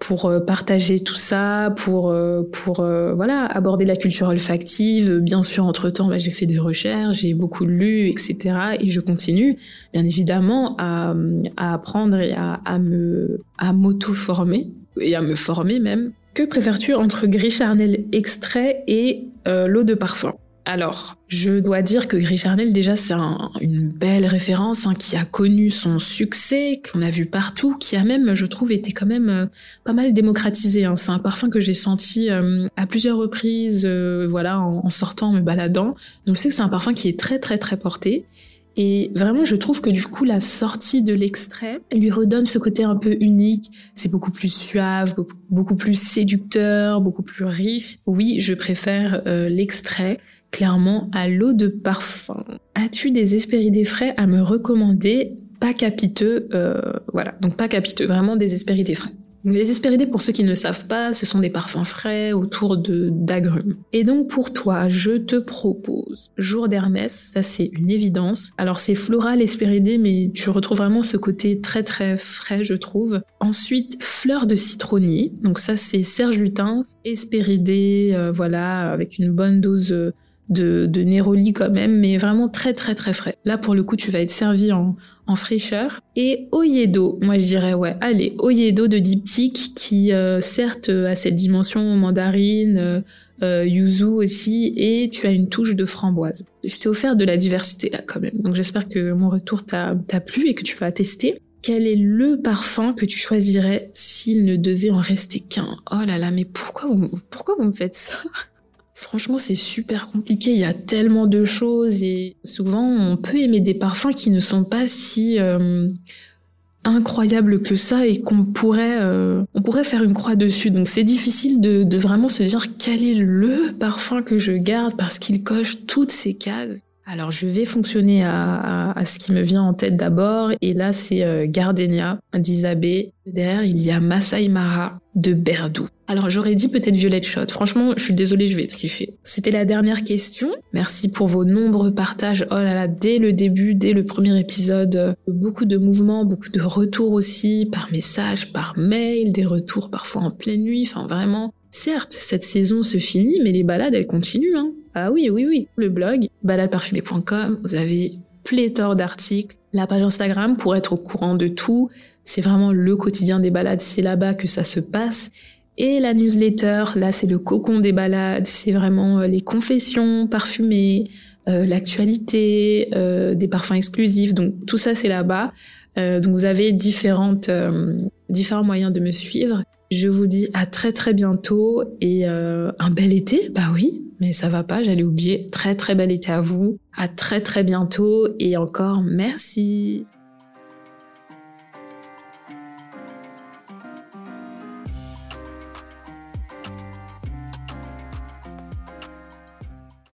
pour 0.00 0.24
euh, 0.24 0.40
partager 0.40 0.98
tout 0.98 1.14
ça, 1.14 1.72
pour 1.76 2.10
euh, 2.10 2.42
pour 2.50 2.80
euh, 2.80 3.14
voilà 3.14 3.44
aborder 3.44 3.84
la 3.84 3.94
culture 3.94 4.28
olfactive. 4.28 5.18
Bien 5.18 5.42
sûr, 5.42 5.66
entre 5.66 5.90
temps, 5.90 6.08
bah, 6.08 6.18
j'ai 6.18 6.30
fait 6.30 6.46
des 6.46 6.58
recherches, 6.58 7.18
j'ai 7.18 7.34
beaucoup 7.34 7.66
lu, 7.66 8.08
etc. 8.08 8.78
Et 8.80 8.88
je 8.88 9.00
continue, 9.00 9.58
bien 9.92 10.04
évidemment, 10.04 10.74
à, 10.78 11.14
à 11.56 11.74
apprendre 11.74 12.16
et 12.16 12.32
à, 12.32 12.60
à 12.64 12.78
me 12.78 13.38
à 13.58 13.72
m'auto 13.72 14.14
former 14.14 14.70
et 14.98 15.14
à 15.14 15.20
me 15.20 15.34
former 15.34 15.78
même. 15.78 16.12
Que 16.34 16.44
préfères-tu 16.44 16.94
entre 16.94 17.26
gris 17.26 17.50
charnel 17.50 18.06
extrait 18.12 18.82
et 18.88 19.26
l'eau 19.46 19.82
de 19.82 19.94
parfum? 19.94 20.32
Alors, 20.66 21.16
je 21.26 21.58
dois 21.58 21.80
dire 21.80 22.06
que 22.06 22.16
Gris 22.16 22.36
Charnel, 22.36 22.72
déjà, 22.72 22.94
c'est 22.94 23.14
une 23.60 23.88
belle 23.88 24.26
référence 24.26 24.86
hein, 24.86 24.94
qui 24.94 25.16
a 25.16 25.24
connu 25.24 25.70
son 25.70 25.98
succès, 25.98 26.80
qu'on 26.80 27.00
a 27.02 27.08
vu 27.08 27.24
partout, 27.24 27.76
qui 27.76 27.96
a 27.96 28.04
même, 28.04 28.34
je 28.34 28.46
trouve, 28.46 28.70
été 28.70 28.92
quand 28.92 29.06
même 29.06 29.28
euh, 29.28 29.46
pas 29.84 29.94
mal 29.94 30.12
démocratisé. 30.12 30.84
Hein. 30.84 30.96
C'est 30.96 31.10
un 31.10 31.18
parfum 31.18 31.48
que 31.48 31.60
j'ai 31.60 31.74
senti 31.74 32.30
euh, 32.30 32.66
à 32.76 32.86
plusieurs 32.86 33.16
reprises, 33.16 33.84
euh, 33.86 34.26
voilà, 34.28 34.60
en, 34.60 34.88
sortant, 34.90 35.28
en 35.28 35.32
me 35.32 35.40
baladant. 35.40 35.96
Donc, 36.26 36.36
je 36.36 36.40
sais 36.40 36.48
que 36.50 36.54
c'est 36.54 36.62
un 36.62 36.68
parfum 36.68 36.92
qui 36.92 37.08
est 37.08 37.18
très, 37.18 37.38
très, 37.38 37.56
très 37.56 37.78
porté. 37.78 38.26
Et 38.76 39.10
vraiment, 39.14 39.44
je 39.44 39.56
trouve 39.56 39.80
que 39.80 39.90
du 39.90 40.04
coup, 40.04 40.24
la 40.24 40.40
sortie 40.40 41.02
de 41.02 41.12
l'extrait 41.12 41.80
lui 41.92 42.10
redonne 42.10 42.46
ce 42.46 42.58
côté 42.58 42.84
un 42.84 42.96
peu 42.96 43.16
unique. 43.20 43.70
C'est 43.94 44.10
beaucoup 44.10 44.30
plus 44.30 44.52
suave, 44.52 45.16
beaucoup, 45.50 45.74
plus 45.74 46.00
séducteur, 46.00 47.00
beaucoup 47.00 47.22
plus 47.22 47.44
riche. 47.44 47.96
Oui, 48.06 48.38
je 48.38 48.54
préfère 48.54 49.22
l'extrait 49.26 50.20
clairement 50.50 51.08
à 51.12 51.28
l'eau 51.28 51.52
de 51.52 51.68
parfum. 51.68 52.44
As-tu 52.74 53.10
des 53.10 53.34
espéridés 53.34 53.84
frais 53.84 54.14
à 54.16 54.26
me 54.26 54.42
recommander? 54.42 55.36
Pas 55.60 55.74
capiteux, 55.74 56.48
euh, 56.54 56.80
voilà. 57.12 57.34
Donc 57.40 57.56
pas 57.56 57.68
capiteux, 57.68 58.06
vraiment 58.06 58.36
des 58.36 58.54
espéridés 58.54 58.94
frais. 58.94 59.12
Les 59.42 59.70
espéridés, 59.70 60.06
pour 60.06 60.20
ceux 60.20 60.34
qui 60.34 60.44
ne 60.44 60.52
savent 60.52 60.86
pas, 60.86 61.14
ce 61.14 61.24
sont 61.24 61.38
des 61.38 61.48
parfums 61.48 61.84
frais 61.84 62.32
autour 62.32 62.76
de 62.76 63.08
d'agrumes. 63.10 63.76
Et 63.94 64.04
donc 64.04 64.28
pour 64.28 64.52
toi, 64.52 64.90
je 64.90 65.12
te 65.12 65.36
propose 65.36 66.30
Jour 66.36 66.68
d'Hermès, 66.68 67.30
ça 67.32 67.42
c'est 67.42 67.70
une 67.72 67.88
évidence. 67.88 68.50
Alors 68.58 68.80
c'est 68.80 68.94
floral 68.94 69.40
espéridé, 69.40 69.96
mais 69.96 70.30
tu 70.34 70.50
retrouves 70.50 70.76
vraiment 70.76 71.02
ce 71.02 71.16
côté 71.16 71.60
très 71.62 71.82
très 71.82 72.18
frais, 72.18 72.64
je 72.64 72.74
trouve. 72.74 73.22
Ensuite, 73.40 73.96
Fleur 74.04 74.46
de 74.46 74.56
citronnier, 74.56 75.32
donc 75.42 75.58
ça 75.58 75.74
c'est 75.74 76.02
Serge 76.02 76.36
Lutens, 76.36 76.96
espéridé, 77.06 78.10
euh, 78.12 78.32
voilà, 78.32 78.92
avec 78.92 79.18
une 79.18 79.30
bonne 79.30 79.62
dose 79.62 79.92
euh, 79.92 80.12
de, 80.50 80.86
de 80.86 81.02
Neroli 81.02 81.52
quand 81.52 81.70
même, 81.70 81.98
mais 81.98 82.16
vraiment 82.16 82.48
très 82.48 82.74
très 82.74 82.94
très 82.94 83.12
frais. 83.12 83.36
Là 83.44 83.56
pour 83.56 83.74
le 83.74 83.82
coup 83.82 83.96
tu 83.96 84.10
vas 84.10 84.20
être 84.20 84.30
servi 84.30 84.72
en, 84.72 84.96
en 85.26 85.34
fraîcheur. 85.34 86.00
Et 86.16 86.48
Oyedo, 86.52 87.18
moi 87.22 87.38
je 87.38 87.46
dirais 87.46 87.74
ouais, 87.74 87.96
allez, 88.00 88.34
Oyedo 88.38 88.88
de 88.88 88.98
diptyque 88.98 89.72
qui 89.74 90.12
euh, 90.12 90.40
certes 90.40 90.88
a 90.88 91.14
cette 91.14 91.36
dimension 91.36 91.96
mandarine, 91.96 92.76
euh, 92.76 93.00
euh, 93.42 93.64
yuzu 93.64 94.04
aussi, 94.04 94.74
et 94.76 95.08
tu 95.08 95.26
as 95.26 95.30
une 95.30 95.48
touche 95.48 95.74
de 95.74 95.86
framboise. 95.86 96.44
Je 96.62 96.76
t'ai 96.76 96.88
offert 96.88 97.16
de 97.16 97.24
la 97.24 97.36
diversité 97.38 97.88
là 97.88 98.02
quand 98.06 98.20
même, 98.20 98.34
donc 98.34 98.54
j'espère 98.54 98.88
que 98.88 99.12
mon 99.12 99.30
retour 99.30 99.64
t'a 99.64 99.94
plu 100.26 100.48
et 100.48 100.54
que 100.54 100.62
tu 100.62 100.76
vas 100.76 100.92
tester. 100.92 101.40
Quel 101.62 101.86
est 101.86 101.96
le 101.96 102.40
parfum 102.40 102.94
que 102.94 103.04
tu 103.04 103.18
choisirais 103.18 103.90
s'il 103.92 104.46
ne 104.46 104.56
devait 104.56 104.90
en 104.90 105.00
rester 105.00 105.40
qu'un? 105.40 105.76
Oh 105.92 106.02
là 106.06 106.16
là, 106.16 106.30
mais 106.30 106.46
pourquoi 106.46 106.88
vous, 106.88 107.10
pourquoi 107.28 107.54
vous 107.58 107.64
me 107.64 107.72
faites 107.72 107.94
ça? 107.94 108.16
Franchement, 109.00 109.38
c'est 109.38 109.54
super 109.54 110.08
compliqué. 110.08 110.50
Il 110.50 110.58
y 110.58 110.64
a 110.64 110.74
tellement 110.74 111.26
de 111.26 111.46
choses 111.46 112.02
et 112.02 112.36
souvent, 112.44 112.84
on 112.86 113.16
peut 113.16 113.38
aimer 113.38 113.60
des 113.60 113.72
parfums 113.72 114.10
qui 114.14 114.28
ne 114.28 114.40
sont 114.40 114.62
pas 114.62 114.86
si 114.86 115.40
euh, 115.40 115.88
incroyables 116.84 117.62
que 117.62 117.76
ça 117.76 118.06
et 118.06 118.20
qu'on 118.20 118.44
pourrait, 118.44 119.00
euh, 119.00 119.42
on 119.54 119.62
pourrait 119.62 119.84
faire 119.84 120.02
une 120.02 120.12
croix 120.12 120.36
dessus. 120.36 120.70
Donc, 120.70 120.86
c'est 120.86 121.02
difficile 121.02 121.62
de, 121.62 121.82
de 121.82 121.96
vraiment 121.96 122.28
se 122.28 122.42
dire 122.42 122.66
quel 122.78 123.02
est 123.02 123.14
le 123.14 123.72
parfum 123.72 124.20
que 124.20 124.38
je 124.38 124.52
garde 124.52 124.94
parce 124.98 125.18
qu'il 125.18 125.42
coche 125.42 125.86
toutes 125.86 126.12
ces 126.12 126.34
cases. 126.34 126.80
Alors 127.12 127.32
je 127.32 127.48
vais 127.48 127.64
fonctionner 127.64 128.22
à, 128.22 128.94
ce 129.04 129.18
qui 129.18 129.32
me 129.32 129.42
vient 129.42 129.64
en 129.64 129.74
tête 129.74 129.96
d'abord 129.96 130.52
et 130.60 130.74
là 130.74 130.92
c'est 130.92 131.24
euh, 131.24 131.46
Gardenia 131.48 132.20
d'Isabée. 132.38 133.10
Derrière 133.26 133.64
il 133.64 133.82
y 133.82 133.90
a 133.90 133.98
Masai 133.98 134.46
Mara 134.48 135.00
de 135.16 135.32
Berdou. 135.32 135.88
Alors 136.06 136.30
j'aurais 136.30 136.54
dit 136.54 136.68
peut-être 136.68 136.94
Violette 136.94 137.26
Shot. 137.26 137.48
Franchement 137.48 137.94
je 137.96 138.04
suis 138.04 138.14
désolée 138.14 138.46
je 138.46 138.56
vais 138.56 138.68
tricher. 138.68 139.14
C'était 139.24 139.50
la 139.50 139.64
dernière 139.64 140.04
question. 140.04 140.52
Merci 140.72 141.10
pour 141.10 141.26
vos 141.26 141.44
nombreux 141.44 141.92
partages. 141.92 142.46
Oh 142.48 142.54
là 142.54 142.74
là 142.74 142.86
dès 142.86 143.18
le 143.18 143.32
début, 143.32 143.74
dès 143.74 143.92
le 143.92 144.04
premier 144.04 144.38
épisode, 144.38 144.94
euh, 144.94 145.14
beaucoup 145.26 145.64
de 145.64 145.78
mouvements, 145.78 146.24
beaucoup 146.24 146.50
de 146.50 146.62
retours 146.62 147.10
aussi 147.10 147.68
par 147.72 147.90
message, 147.90 148.52
par 148.52 148.74
mail, 148.78 149.32
des 149.32 149.44
retours 149.44 149.90
parfois 149.90 150.22
en 150.22 150.30
pleine 150.30 150.62
nuit. 150.62 150.88
Enfin 150.88 151.08
vraiment 151.08 151.52
Certes, 151.72 152.14
cette 152.18 152.42
saison 152.42 152.82
se 152.82 152.98
finit, 152.98 153.38
mais 153.44 153.52
les 153.52 153.62
balades, 153.62 153.94
elles 153.94 154.08
continuent. 154.08 154.56
Hein. 154.56 154.72
Ah 154.94 155.12
oui, 155.12 155.30
oui, 155.30 155.46
oui. 155.46 155.68
Le 155.76 155.88
blog, 155.88 156.28
baladeparfumée.com, 156.42 157.60
vous 157.62 157.74
avez 157.74 158.14
pléthore 158.44 158.96
d'articles. 158.96 159.56
La 159.72 159.86
page 159.86 160.02
Instagram 160.02 160.56
pour 160.56 160.74
être 160.74 160.94
au 160.94 160.96
courant 160.96 161.36
de 161.36 161.46
tout. 161.46 161.90
C'est 162.24 162.40
vraiment 162.40 162.72
le 162.72 162.96
quotidien 162.96 163.38
des 163.38 163.50
balades, 163.50 163.80
c'est 163.80 164.02
là-bas 164.02 164.34
que 164.34 164.48
ça 164.48 164.64
se 164.64 164.80
passe. 164.80 165.30
Et 165.78 166.00
la 166.00 166.12
newsletter, 166.12 166.84
là, 166.96 167.12
c'est 167.12 167.26
le 167.26 167.38
cocon 167.38 167.80
des 167.80 167.92
balades. 167.92 168.46
C'est 168.46 168.72
vraiment 168.72 169.20
euh, 169.20 169.26
les 169.26 169.40
confessions 169.40 170.26
parfumées, 170.26 171.08
euh, 171.48 171.64
l'actualité, 171.64 172.88
euh, 172.94 173.34
des 173.34 173.48
parfums 173.48 173.74
exclusifs. 173.74 174.34
Donc 174.34 174.66
tout 174.66 174.76
ça, 174.76 174.94
c'est 174.94 175.08
là-bas. 175.08 175.52
donc 175.96 176.32
vous 176.32 176.44
avez 176.44 176.72
différentes, 176.72 177.50
différents 178.28 178.64
moyens 178.64 178.92
de 178.92 179.00
me 179.00 179.10
suivre. 179.10 179.62
Je 179.90 180.08
vous 180.08 180.26
dis 180.26 180.48
à 180.52 180.66
très 180.66 180.92
très 180.92 181.14
bientôt 181.14 181.82
et 182.00 182.26
un 182.26 182.90
bel 182.90 183.12
été. 183.12 183.50
Bah 183.50 183.70
oui, 183.74 184.04
mais 184.20 184.32
ça 184.32 184.48
va 184.48 184.62
pas, 184.62 184.82
j'allais 184.82 185.02
oublier. 185.02 185.48
Très 185.50 185.74
très 185.74 185.94
bel 185.94 186.12
été 186.12 186.30
à 186.30 186.40
vous. 186.40 186.78
À 186.94 187.08
très 187.08 187.40
très 187.40 187.64
bientôt 187.64 188.28
et 188.38 188.56
encore 188.56 189.02
merci. 189.02 190.06